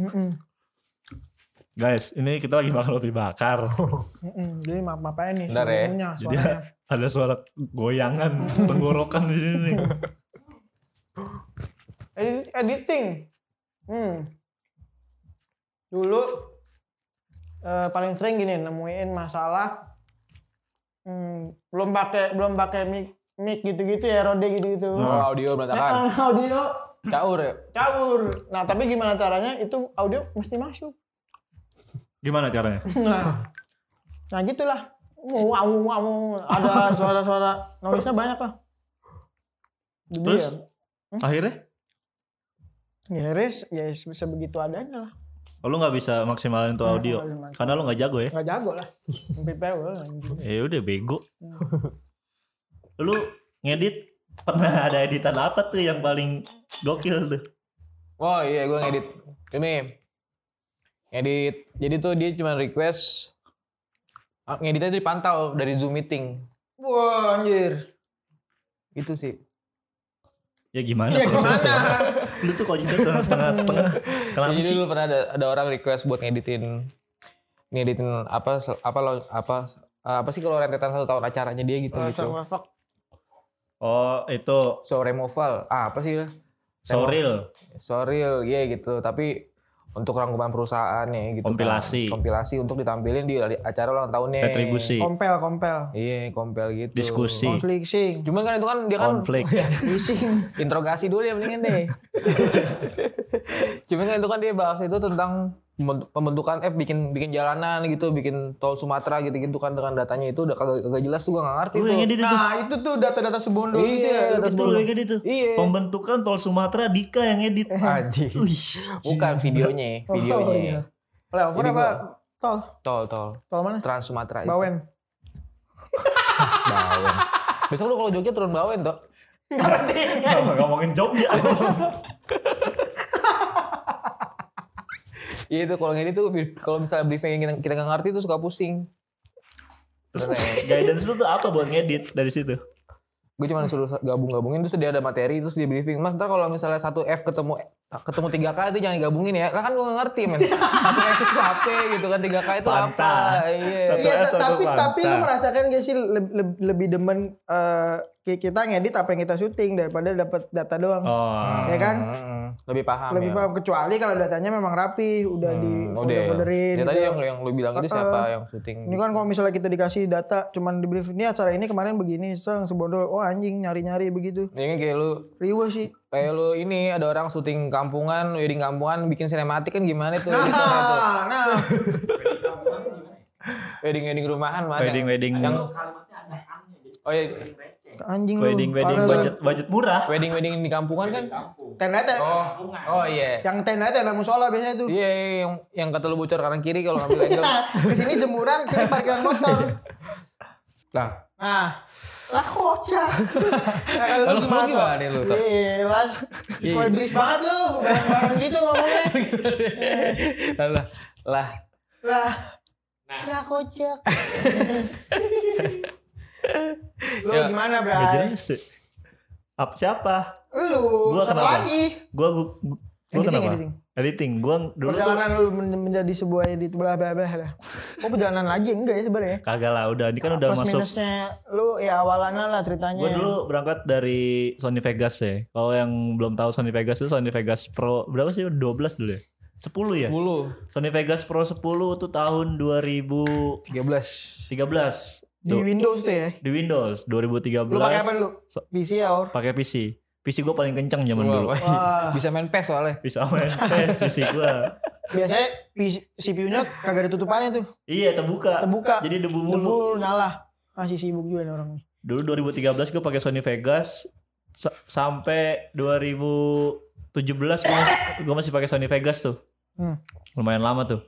Mm-mm. 0.00 0.49
Guys, 1.72 2.10
ini 2.12 2.36
kita 2.36 2.60
lagi 2.60 2.74
makan 2.74 2.92
roti 2.92 3.10
bakar. 3.10 3.70
Jadi 4.60 4.80
maaf 4.82 5.00
aja 5.16 5.32
nih 5.32 5.46
Bentar 5.48 5.64
ya. 5.64 5.78
suaranya, 5.86 6.08
Jadi 6.12 6.24
suaranya. 6.36 6.58
ada 6.92 7.06
suara 7.08 7.34
goyangan 7.56 8.32
tenggorokan 8.66 9.22
di 9.26 9.36
sini. 9.38 9.58
nih. 9.64 9.76
Edit- 12.14 12.50
editing. 12.52 13.04
Hmm. 13.86 14.14
Dulu 15.88 16.22
eh, 17.62 17.88
paling 17.88 18.12
sering 18.14 18.36
gini 18.36 18.54
nemuin 18.56 19.08
masalah 19.10 19.94
hmm, 21.02 21.54
belum 21.66 21.90
pakai 21.90 22.32
belum 22.32 22.54
pakai 22.54 22.82
mic 22.86 23.06
mic 23.36 23.62
gitu-gitu 23.62 24.04
ya 24.04 24.22
Rode 24.22 24.46
gitu-gitu. 24.48 24.90
Oh, 24.90 25.22
audio 25.24 25.54
berantakan. 25.54 25.80
Nah, 25.80 26.18
audio 26.20 26.60
Caur 27.00 27.38
ya? 27.40 27.54
caur. 27.72 28.20
Nah, 28.52 28.62
tapi 28.62 28.84
gimana 28.84 29.16
caranya 29.16 29.56
itu 29.56 29.88
audio 29.94 30.28
mesti 30.34 30.60
masuk. 30.60 30.92
Gimana 32.20 32.52
caranya? 32.52 32.84
Nah, 33.00 33.48
nah 34.28 34.40
gitulah. 34.44 34.92
Wow, 35.20 35.84
wow, 35.84 36.04
ada 36.48 36.96
suara-suara 36.96 37.76
noise-nya 37.84 38.12
banyak 38.16 38.38
lah. 38.40 38.52
Jadi 40.08 40.24
Terus? 40.24 40.44
ya, 40.48 40.50
Akhirnya? 41.20 41.54
ya 43.10 43.34
res, 43.36 43.66
ya 43.68 43.90
bisa 43.92 44.24
begitu 44.24 44.56
adanya 44.56 45.04
lah. 45.04 45.12
Oh, 45.60 45.68
lu 45.68 45.76
nggak 45.76 45.92
bisa 45.92 46.24
maksimalin 46.24 46.72
tuh 46.80 46.88
audio. 46.88 47.20
Bisa 47.20 47.52
Karena 47.52 47.76
lu 47.76 47.84
nggak 47.84 48.00
jago 48.00 48.18
ya? 48.24 48.30
Nggak 48.32 48.48
jago 48.48 48.70
lah. 48.72 48.86
Anjing. 50.00 50.36
Ya 50.40 50.60
udah 50.64 50.80
bego. 50.80 51.18
Lu 52.96 53.12
ngedit 53.60 54.08
pernah 54.40 54.88
ada 54.88 55.04
editan 55.04 55.36
apa 55.36 55.68
tuh 55.68 55.84
yang 55.84 56.00
paling 56.00 56.48
gokil 56.80 57.28
tuh? 57.28 57.42
Oh 58.16 58.40
iya 58.40 58.64
gue 58.64 58.78
ngedit. 58.80 59.06
Ini. 59.52 59.99
Ngedit. 61.10 61.54
Jadi 61.76 61.94
tuh 61.98 62.12
dia 62.14 62.30
cuma 62.32 62.54
request. 62.54 63.34
ah, 64.44 64.58
Ngeditnya 64.58 64.90
tuh 64.90 64.98
dipantau 64.98 65.38
dari 65.54 65.74
Zoom 65.74 65.94
meeting. 65.94 66.38
Wah 66.78 67.36
anjir. 67.36 67.92
Itu 68.92 69.14
sih. 69.14 69.38
Ya 70.70 70.80
gimana 70.80 71.10
Iya 71.12 71.26
gimana? 71.26 71.58
Lu 72.46 72.54
tuh 72.54 72.62
kok 72.62 72.78
jadi 72.78 72.94
setengah 72.94 73.22
setengah 73.26 73.50
setengah. 73.58 73.90
Kenapa 74.32 74.52
Jadi 74.54 74.62
sih? 74.62 74.70
dulu 74.72 74.84
pernah 74.86 75.04
ada, 75.04 75.20
ada 75.34 75.46
orang 75.50 75.66
request 75.68 76.06
buat 76.06 76.22
ngeditin 76.22 76.86
ngeditin 77.70 78.06
apa 78.26 78.58
apa 78.82 78.98
lo 78.98 79.12
apa 79.30 79.66
apa 80.00 80.28
sih 80.30 80.38
kalau 80.38 80.58
rentetan 80.58 80.90
satu 80.90 81.06
tahun 81.06 81.22
acaranya 81.22 81.62
dia 81.62 81.78
gitu 81.78 81.94
Uh, 81.94 82.10
gitu. 82.10 82.22
Oh 83.80 84.22
itu 84.30 84.60
So 84.86 85.02
removal. 85.02 85.66
Ah, 85.66 85.90
apa 85.90 86.00
sih? 86.00 86.22
Soril. 86.82 87.50
Soril, 87.76 88.46
iya 88.46 88.64
gitu. 88.66 89.02
Tapi 89.02 89.49
untuk 89.90 90.14
rangkuman 90.14 90.54
perusahaan 90.54 91.06
ya 91.10 91.22
gitu. 91.34 91.42
kan. 91.42 91.50
Kompilasi. 91.54 92.02
Kompilasi 92.06 92.54
untuk 92.62 92.78
ditampilin 92.78 93.24
di 93.26 93.42
acara 93.42 93.90
ulang 93.90 94.10
tahunnya. 94.14 94.50
Retribusi. 94.50 95.02
Kompel, 95.02 95.34
kompel. 95.42 95.90
Iya, 95.90 96.30
kompel 96.30 96.68
gitu. 96.78 96.94
Diskusi. 96.94 97.50
Konfliksing. 97.50 98.22
Cuman 98.22 98.46
kan 98.46 98.54
itu 98.62 98.66
kan 98.70 98.78
dia 98.86 98.98
kan 99.02 99.10
Konflik. 99.18 99.44
Leasing. 99.86 100.54
interogasi 100.62 101.10
dulu 101.10 101.26
ya 101.26 101.34
mendingan 101.34 101.60
deh. 101.66 101.90
Cuman 103.90 104.04
kan 104.06 104.16
itu 104.22 104.28
kan 104.30 104.38
dia 104.38 104.52
bahas 104.54 104.78
itu 104.78 104.96
tentang 105.02 105.58
pembentukan 106.06 106.60
eh 106.60 106.68
bikin 106.68 107.10
bikin 107.10 107.30
jalanan 107.30 107.82
gitu, 107.84 108.10
bikin 108.10 108.52
tol 108.56 108.74
Sumatera 108.74 109.18
gitu-gitu 109.20 109.56
kan 109.56 109.72
dengan 109.72 109.94
datanya 109.94 110.28
itu 110.28 110.44
udah 110.44 110.52
kagak, 110.52 110.84
kagak 110.84 111.02
jelas 111.02 111.20
tuh 111.20 111.32
gua 111.32 111.42
gak 111.42 111.56
ngerti 111.58 111.76
Lu 111.76 111.82
tuh. 111.82 111.88
yang 111.88 112.00
ngedit 112.00 112.18
itu? 112.18 112.26
Nah 112.30 112.52
itu 112.56 112.74
tuh 112.76 112.94
data-data 112.96 113.38
sebondo 113.38 113.76
Iya, 113.76 113.88
gitu 113.90 114.06
ya. 114.06 114.20
data 114.36 114.48
Itu 114.48 114.62
lu 114.62 114.72
yang 114.74 114.86
ngedit 114.86 115.06
tuh? 115.08 115.20
Iya. 115.22 115.50
Pembentukan 115.54 116.16
tol 116.20 116.36
Sumatera 116.36 116.84
Dika 116.86 117.22
yang 117.22 117.38
ngedit. 117.40 117.68
Anjing. 117.96 118.30
Wih. 118.36 118.64
Bukan 119.02 119.32
videonya, 119.38 119.90
Oh, 120.06 120.14
videonya. 120.14 120.54
iya. 120.54 120.78
Flyover 121.26 121.58
Jadi 121.58 121.70
apa? 121.70 121.86
Tol. 122.36 122.56
Tol, 122.80 123.02
tol. 123.06 123.28
Tol 123.46 123.60
mana? 123.60 123.78
Trans 123.78 124.04
Sumatera 124.04 124.42
itu. 124.42 124.48
Bawen. 124.48 124.74
Bawen. 126.70 127.14
Besok 127.68 127.86
lu 127.86 127.94
kalau 127.96 128.10
Jogja 128.10 128.32
turun 128.32 128.50
Bawen 128.50 128.80
toh. 128.80 128.96
Ngomongin 130.56 130.94
Jogja. 130.94 131.26
Iya 135.50 135.66
itu 135.66 135.74
kalau 135.76 135.92
ngedit 135.98 136.14
tuh 136.14 136.30
kalau 136.62 136.78
misalnya 136.78 137.10
briefing 137.10 137.42
yang 137.42 137.58
kita, 137.58 137.74
nggak 137.74 137.90
ngerti 137.90 138.08
tuh 138.14 138.22
suka 138.22 138.38
pusing. 138.38 138.86
Terus 140.14 140.30
guidance 140.70 141.02
lu 141.10 141.18
tuh 141.18 141.26
apa 141.26 141.50
buat 141.50 141.66
ngedit 141.66 142.14
dari 142.14 142.30
situ? 142.30 142.54
gue 143.40 143.48
cuma 143.48 143.64
suruh 143.72 143.88
gabung-gabungin 144.04 144.60
terus 144.60 144.76
dia 144.76 144.92
ada 144.92 145.00
materi 145.00 145.40
terus 145.40 145.56
dia 145.56 145.64
briefing 145.64 145.96
mas 145.96 146.12
ntar 146.12 146.28
kalau 146.28 146.52
misalnya 146.52 146.76
satu 146.76 147.08
F 147.08 147.24
ketemu 147.24 147.56
ketemu 147.92 148.26
3K 148.30 148.58
itu 148.70 148.78
jangan 148.78 148.96
digabungin 148.96 149.34
ya 149.34 149.50
lah 149.50 149.62
kan 149.62 149.72
gue 149.72 149.82
ngerti 149.82 150.22
men 150.24 150.38
satu 150.46 151.00
itu 151.02 151.36
apa 151.36 151.74
gitu 151.90 152.06
kan 152.06 152.20
3K 152.20 152.48
itu 152.56 152.70
apa 152.70 153.12
iya 153.44 153.82
Iya, 153.92 154.14
tapi 154.30 154.62
pantai. 154.62 154.78
tapi 154.78 155.00
lu 155.04 155.16
merasakan 155.18 155.62
gak 155.68 155.82
sih 155.82 155.94
lebih, 155.94 156.30
lebih 156.60 156.86
demen 156.88 157.18
eh, 157.44 157.96
ki- 158.22 158.38
kita 158.40 158.62
ngedit 158.64 158.94
apa 158.94 159.08
yang 159.08 159.20
kita 159.20 159.34
syuting 159.34 159.74
daripada 159.74 160.12
dapat 160.12 160.46
data 160.48 160.76
doang. 160.76 161.02
Oh. 161.02 161.66
Ya 161.66 161.76
kan? 161.76 161.96
Lebih 162.64 162.84
paham 162.84 163.10
lebih 163.12 163.30
ya. 163.30 163.34
paham 163.34 163.50
kecuali 163.52 163.94
kalau 163.96 164.14
datanya 164.16 164.50
memang 164.50 164.70
rapi, 164.70 165.22
udah 165.24 165.52
di 165.52 165.72
Hmm, 165.80 165.90
udah 165.90 165.96
folder-folderin 165.96 166.74
Ya 166.76 166.84
tadi 166.84 166.94
gitu. 166.94 167.06
yang 167.06 167.16
yang 167.20 167.36
lu 167.40 167.50
bilang 167.50 167.74
itu 167.76 167.88
siapa 167.88 168.20
yang 168.28 168.42
syuting 168.46 168.76
Ini 168.84 168.96
kan 168.96 169.10
kalau 169.10 169.24
misalnya 169.24 169.50
kita 169.50 169.66
dikasih 169.66 170.06
data 170.06 170.46
cuman 170.48 170.78
di 170.78 170.86
brief 170.86 171.08
ini 171.08 171.24
acara 171.24 171.50
ini 171.50 171.64
kemarin 171.64 171.94
begini, 171.94 172.34
serang 172.34 172.64
sebodol. 172.64 173.02
Oh 173.04 173.18
anjing 173.20 173.58
nyari-nyari 173.60 174.08
begitu. 174.08 174.46
ini 174.52 174.78
kayak 174.78 174.94
lu 174.94 175.10
Riwa 175.36 175.66
sih. 175.66 175.90
Kayak 176.10 176.30
lu 176.34 176.58
ini 176.58 176.90
ada 176.90 177.06
orang 177.06 177.30
syuting 177.30 177.70
kampungan 177.70 178.34
wedding 178.34 178.58
kampungan 178.58 179.06
bikin 179.06 179.30
sinematik 179.30 179.70
kan 179.70 179.86
gimana 179.86 180.18
tuh 180.18 180.34
gitu, 180.34 180.42
tuh. 180.42 180.50
Nah, 180.50 181.22
nah. 181.30 181.46
wedding 183.80 184.04
wedding 184.04 184.26
rumahan 184.26 184.66
mas 184.66 184.82
Wedding 184.82 185.06
wedding 185.06 185.34
yang 185.38 185.70
oh 187.00 187.12
iya 187.14 187.30
Anjing 188.00 188.40
lu. 188.40 188.48
wedding 188.48 188.72
wedding 188.72 189.00
budget 189.04 189.34
budget 189.38 189.66
murah. 189.68 190.08
wedding 190.08 190.32
wedding 190.32 190.58
di 190.58 190.70
kampungan 190.72 191.12
kan 191.12 191.24
Tenda 191.78 192.00
tenda. 192.02 192.18
oh 192.18 192.44
oh 192.90 193.04
iya 193.06 193.38
Yang 193.46 193.62
tenda 193.62 193.86
tenda 193.94 194.10
musola 194.10 194.50
biasanya 194.50 194.74
tuh. 194.76 194.88
iya 194.90 195.08
iya, 195.08 195.28
yang 195.46 195.52
yang 195.70 195.88
kata 195.94 196.10
lu 196.10 196.18
bocor 196.18 196.40
kanan 196.40 196.58
kiri 196.58 196.82
kalau 196.82 196.98
ngambil 196.98 197.28
angle 197.28 197.44
Ke 197.86 197.94
sini 197.94 198.18
jemuran, 198.18 198.66
ke 198.66 198.72
sini 198.72 198.86
parkiran 198.88 199.20
motor. 199.22 199.58
lah 200.90 201.08
Nah, 201.40 201.72
lah 202.28 202.44
kocak. 202.46 203.08
Nah, 203.90 204.06
Lalu 204.20 204.28
lu 204.28 204.40
gimana 204.44 204.92
lu, 205.08 205.20
Tok? 205.24 205.34
Gila, 205.34 206.00
sesuai 206.60 206.88
brief 206.92 207.10
banget 207.10 207.40
lu. 207.42 207.60
Bareng-bareng 207.80 208.36
gitu 208.38 208.58
ngomongnya. 208.60 209.04
lah 210.60 210.86
lah 211.24 211.48
Lah, 212.04 212.32
lah 213.08 213.40
kocak. 213.42 213.98
lu 217.24 217.30
Ya, 217.30 217.48
gimana, 217.48 217.76
Gak 217.78 217.84
Bray? 217.84 218.04
jelas 218.28 218.40
sih. 218.42 218.60
Apa 219.56 219.74
siapa? 219.76 220.16
Lu, 220.52 220.80
Gua 221.12 221.22
siapa 221.24 221.32
kenapa? 221.34 221.50
lagi? 221.58 221.82
Gua 222.10 222.28
gua, 222.30 222.44
gua 222.60 222.76
Editing, 223.10 223.26
kenapa? 223.26 223.46
editing. 223.50 223.70
Editing. 224.00 224.32
Gua 224.38 224.56
dulu 224.72 224.90
tuh 224.90 224.98
Perjalanan 224.98 225.28
lu 225.36 225.50
men- 225.50 225.82
menjadi 225.82 226.12
sebuah 226.12 226.44
edit 226.48 226.72
bla 226.72 226.96
bla 226.96 227.12
bla 227.12 227.26
dah. 227.26 227.50
Oh 228.00 228.08
perjalanan 228.08 228.44
lagi 228.44 228.72
enggak 228.72 228.96
ya 228.96 229.04
sebenarnya? 229.04 229.38
kagak 229.40 229.70
lah 229.70 229.84
udah 229.88 230.06
ini 230.08 230.18
kan 230.18 230.32
udah 230.34 230.48
Plus 230.50 230.60
masuk 230.60 230.80
minusnya 230.80 231.12
lu 231.50 231.76
ya 231.76 232.00
awalannya 232.00 232.46
lah 232.48 232.60
ceritanya. 232.60 233.00
Gue 233.00 233.12
dulu 233.14 233.34
berangkat 233.46 233.84
dari 233.84 234.20
Sony 234.56 234.80
Vegas 234.80 235.20
ya. 235.20 235.44
Kalau 235.46 235.70
yang 235.70 235.90
belum 236.16 236.34
tahu 236.34 236.50
Sony 236.50 236.70
Vegas 236.70 236.98
itu 236.98 237.06
Sony 237.06 237.28
Vegas 237.28 237.68
Pro 237.68 238.04
berapa 238.06 238.30
sih? 238.30 238.42
12 238.42 238.56
dulu 238.96 239.10
ya? 239.12 239.20
10 239.60 239.68
ya? 239.94 240.08
10 240.08 240.72
Sony 240.72 240.88
Vegas 240.88 241.20
Pro 241.22 241.44
10 241.44 241.60
tuh 241.96 242.08
tahun 242.08 242.56
2013 242.56 244.48
13 244.48 245.28
di 245.40 245.56
Windows 245.56 246.00
tuh 246.00 246.12
ya. 246.12 246.28
di 246.36 246.50
Windows 246.50 247.04
2013. 247.04 247.68
Lu 247.68 247.76
pakai 247.76 248.00
apa 248.00 248.10
dulu? 248.12 248.28
So- 248.44 248.64
PC 248.68 249.00
ya 249.00 249.08
or? 249.12 249.28
Pakai 249.28 249.52
PC. 249.52 249.99
PC 250.20 250.44
gue 250.44 250.52
paling 250.52 250.76
kenceng 250.76 251.00
zaman 251.02 251.24
Wah, 251.24 251.34
dulu. 251.34 251.46
wah. 251.48 252.12
Bisa 252.12 252.28
main 252.28 252.46
PES 252.46 252.66
soalnya 252.68 253.00
Bisa 253.00 253.24
main 253.24 253.48
PES 253.48 253.96
PC 253.98 254.16
gue. 254.30 254.52
Biasanya 255.10 255.46
CPU-nya 256.14 256.60
kagak 256.80 257.08
ada 257.08 257.10
tutupannya 257.10 257.48
tuh. 257.50 257.64
Iya 257.84 258.12
terbuka. 258.12 258.60
Terbuka. 258.60 259.00
Jadi 259.00 259.16
debu 259.18 259.40
mulu. 259.40 259.56
Debu 259.56 259.74
nyala. 259.96 260.44
Masih 260.72 260.96
sibuk 260.96 261.24
juga 261.24 261.42
nih 261.42 261.52
orang 261.52 261.68
nih. 261.74 261.82
Dulu 262.00 262.20
2013 262.38 262.72
gue 262.90 263.00
pakai 263.00 263.18
Sony 263.18 263.40
Vegas 263.40 264.04
sa- 264.52 264.76
sampai 264.84 265.72
2017 265.72 267.16
gue 267.60 267.80
gue 268.22 268.34
masih 268.34 268.52
pakai 268.52 268.68
Sony 268.68 268.86
Vegas 268.86 269.20
tuh. 269.20 269.36
Hmm. 269.74 269.96
Lumayan 270.32 270.60
lama 270.60 270.84
tuh. 270.84 271.00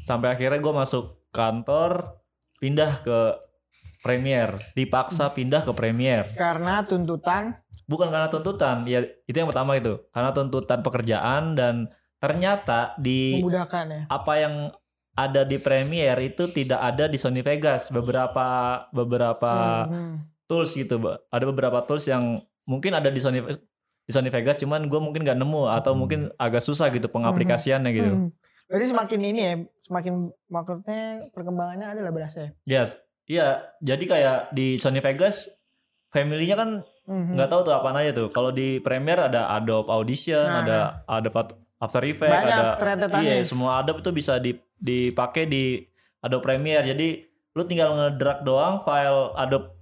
Sampai 0.00 0.30
akhirnya 0.30 0.56
gue 0.56 0.74
masuk 0.74 1.04
kantor 1.30 2.20
pindah 2.56 3.00
ke 3.00 3.18
Premiere, 4.00 4.56
dipaksa 4.72 5.28
pindah 5.28 5.60
ke 5.60 5.72
Premiere. 5.72 6.32
Karena 6.32 6.80
tuntutan 6.82 7.52
Bukan 7.90 8.06
karena 8.06 8.30
tuntutan, 8.30 8.86
ya 8.86 9.02
itu 9.26 9.34
yang 9.34 9.50
pertama 9.50 9.74
itu. 9.74 9.98
Karena 10.08 10.30
tuntutan 10.30 10.78
pekerjaan 10.78 11.42
dan 11.52 11.90
ternyata 12.16 12.94
di 12.94 13.40
memudahkan 13.40 13.84
ya. 13.88 14.02
apa 14.06 14.32
yang 14.36 14.54
ada 15.12 15.42
di 15.42 15.58
Premiere 15.58 16.22
itu 16.22 16.46
tidak 16.48 16.78
ada 16.78 17.04
di 17.04 17.18
Sony 17.18 17.42
Vegas. 17.42 17.90
Beberapa 17.90 18.46
beberapa 18.90 19.52
Hmm. 19.84 20.22
tools 20.46 20.70
gitu 20.72 20.98
ada 21.26 21.44
beberapa 21.44 21.78
tools 21.80 22.04
yang 22.04 22.22
mungkin 22.64 22.90
ada 22.92 23.06
di 23.06 23.18
Sony 23.18 23.38
di 24.00 24.10
Sony 24.10 24.26
Vegas 24.28 24.54
cuman 24.56 24.82
gue 24.84 24.98
mungkin 24.98 25.22
nggak 25.22 25.36
nemu 25.36 25.62
atau 25.68 25.94
mungkin 25.94 26.26
agak 26.36 26.58
susah 26.60 26.90
gitu 26.90 27.06
pengaplikasiannya 27.06 27.90
gitu 27.92 28.10
Hmm. 28.10 28.30
Berarti 28.66 28.86
semakin 28.86 29.20
ini 29.24 29.40
ya, 29.40 29.54
semakin 29.80 30.14
maksudnya 30.46 31.02
perkembangannya 31.30 31.86
ada 31.88 32.00
lah 32.00 32.10
berasa 32.10 32.38
ya. 32.40 32.50
yes 32.64 32.98
iya 33.24 33.48
jadi 33.78 34.02
kayak 34.04 34.38
di 34.50 34.74
Sony 34.76 34.98
Vegas 34.98 35.50
family-nya 36.08 36.54
kan 36.54 36.70
Hmm. 37.10 37.34
nggak 37.34 37.48
tahu 37.48 37.60
tuh 37.62 37.74
apa 37.74 37.90
aja 37.92 38.14
tuh 38.14 38.30
kalau 38.30 38.50
di 38.50 38.78
Premiere 38.78 39.26
ada 39.26 39.50
Adobe 39.50 39.90
Audition 39.90 40.46
Nah, 40.46 40.62
ada 40.62 40.78
Adobe 41.04 41.58
After 41.76 42.02
Effects 42.04 42.30
Banyak 42.30 42.78
ada 42.78 43.18
iya 43.18 43.42
semua 43.42 43.82
Adobe 43.82 43.98
itu 43.98 44.10
bisa 44.12 44.38
di- 44.38 44.54
dipakai 44.76 45.44
di 45.44 45.82
Adobe 46.20 46.44
Premiere 46.44 46.86
jadi 46.86 47.26
lu 47.50 47.62
tinggal 47.64 47.90
ngedrag 47.92 48.40
doang 48.40 48.78
file 48.80 49.34
Adobe 49.34 49.74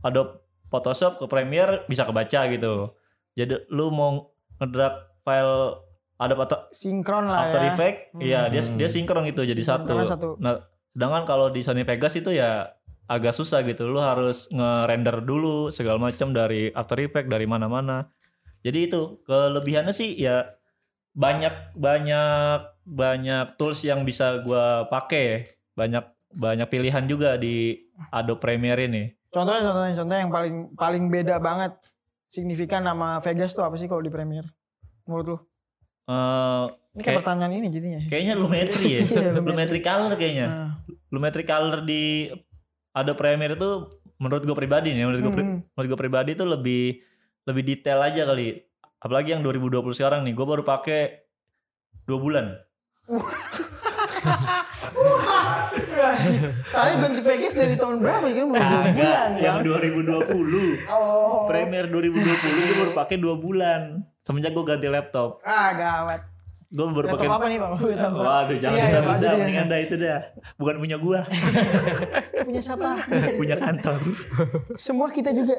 Adobe 0.00 0.38
Photoshop 0.68 1.18
ke 1.18 1.26
Premiere 1.26 1.82
bisa 1.84 2.06
kebaca 2.06 2.46
gitu 2.46 2.94
jadi 3.32 3.66
lu 3.66 3.90
mau 3.90 4.30
ngedrag 4.56 4.94
file 5.20 5.82
Adobe 6.16 6.40
Auto- 6.40 6.70
Sinkron 6.70 7.26
lah 7.26 7.48
After 7.48 7.60
ya. 7.60 7.68
Effects 7.68 8.00
iya 8.20 8.40
dia 8.46 8.62
Hmm. 8.62 8.78
dia 8.78 8.86
sinkron 8.86 9.24
gitu 9.24 9.42
jadi 9.42 9.58
satu 9.58 9.90
satu. 10.04 10.28
nah 10.36 10.62
sedangkan 10.90 11.24
kalau 11.24 11.48
di 11.48 11.60
Sony 11.60 11.82
Vegas 11.82 12.14
itu 12.14 12.30
ya 12.30 12.78
agak 13.10 13.34
susah 13.34 13.60
gitu 13.62 13.84
lu 13.84 13.98
harus 13.98 14.46
nge-render 14.48 15.18
dulu 15.20 15.68
segala 15.68 15.98
macam 15.98 16.30
dari 16.30 16.70
After 16.70 16.94
Effects 16.96 17.26
dari 17.26 17.44
mana-mana 17.44 18.06
jadi 18.62 18.86
itu 18.86 19.18
kelebihannya 19.24 19.90
sih 19.90 20.14
ya 20.14 20.46
banyak 21.10 21.74
banyak 21.74 22.58
banyak 22.84 23.58
tools 23.58 23.82
yang 23.82 24.02
bisa 24.02 24.38
gua 24.40 24.86
pakai 24.86 25.42
banyak 25.74 26.06
banyak 26.30 26.68
pilihan 26.68 27.02
juga 27.04 27.34
di 27.34 27.82
Adobe 28.08 28.38
Premiere 28.40 28.86
ini 28.86 29.04
Contohnya 29.28 29.62
contohnya 29.64 29.94
contohnya 29.94 30.22
yang 30.22 30.32
paling 30.32 30.54
paling 30.74 31.04
beda 31.06 31.38
banget 31.38 31.78
signifikan 32.26 32.82
sama 32.82 33.18
Vegas 33.20 33.50
tuh 33.52 33.62
apa 33.62 33.74
sih 33.74 33.86
kalau 33.86 33.98
di 33.98 34.10
Premiere? 34.10 34.46
Menurut 35.04 35.26
lu? 35.28 35.38
Eh, 36.04 36.64
Ini 36.90 36.98
kayak 36.98 36.98
Kayak- 37.00 37.18
pertanyaan 37.22 37.52
ini 37.52 37.68
jadinya. 37.68 38.00
kayaknya 38.06 38.34
Lumetri 38.34 38.86
ya 38.88 39.00
Iya, 39.06 39.30
Lumetri. 39.30 39.46
Lumetri 39.46 39.80
Color 39.80 40.12
kayaknya 40.16 40.46
Nah, 40.48 40.70
Lumetri 41.08 41.42
Color 41.44 41.78
di 41.82 42.02
Adobe 42.90 43.18
Premiere 43.18 43.54
itu 43.54 43.70
menurut 44.20 44.42
gue 44.44 44.56
pribadi 44.56 44.92
nih 44.92 45.04
menurut 45.06 45.20
gue 45.22 45.32
hmm. 45.32 45.58
menurut 45.74 45.88
gue 45.94 46.00
pribadi 46.00 46.30
itu 46.36 46.44
lebih 46.44 46.82
lebih 47.48 47.62
detail 47.64 48.04
aja 48.04 48.28
kali 48.28 48.60
apalagi 49.00 49.32
yang 49.32 49.42
2020 49.42 49.80
sekarang 49.96 50.20
nih 50.28 50.34
gue 50.36 50.46
baru 50.46 50.62
pakai 50.62 51.24
dua 52.04 52.18
bulan 52.20 52.46
Tadi 56.70 56.92
ganti 56.96 57.20
Vegas 57.20 57.52
dari 57.52 57.74
tahun 57.76 58.00
berapa 58.00 58.26
ya? 58.26 58.34
Kan 58.36 58.48
belum 58.48 58.62
dua 58.70 58.92
bulan. 58.94 59.30
yang 59.36 59.58
Bang. 59.60 59.80
2020 60.30 60.88
Oh. 60.88 61.48
Premiere 61.48 61.88
2020 61.88 62.14
gue 62.14 62.76
baru 62.76 62.92
pakai 62.94 63.16
dua 63.18 63.34
bulan 63.36 63.80
semenjak 64.22 64.52
gue 64.52 64.64
ganti 64.64 64.86
laptop 64.86 65.40
Ah, 65.42 65.72
gawat. 65.74 66.29
Gue 66.70 66.86
baru 66.86 67.06
pakai 67.10 67.26
apa 67.26 67.46
nih, 67.46 67.58
Bang? 67.58 67.72
Waduh 68.14 68.56
jangan 68.56 68.76
Iya, 68.76 68.84
disebut 68.86 69.10
iya, 69.10 69.18
dah 69.18 69.26
iya. 69.28 69.38
mendingan 69.40 69.66
dah 69.66 69.80
itu 69.80 69.94
dah 69.96 70.20
bukan 70.54 70.76
punya 70.78 70.96
gua 70.96 71.20
Punya 72.46 72.60
siapa? 72.60 72.90
punya 73.34 73.56
kantor 73.56 73.98
Semua 74.76 75.10
kita 75.10 75.30
juga. 75.30 75.58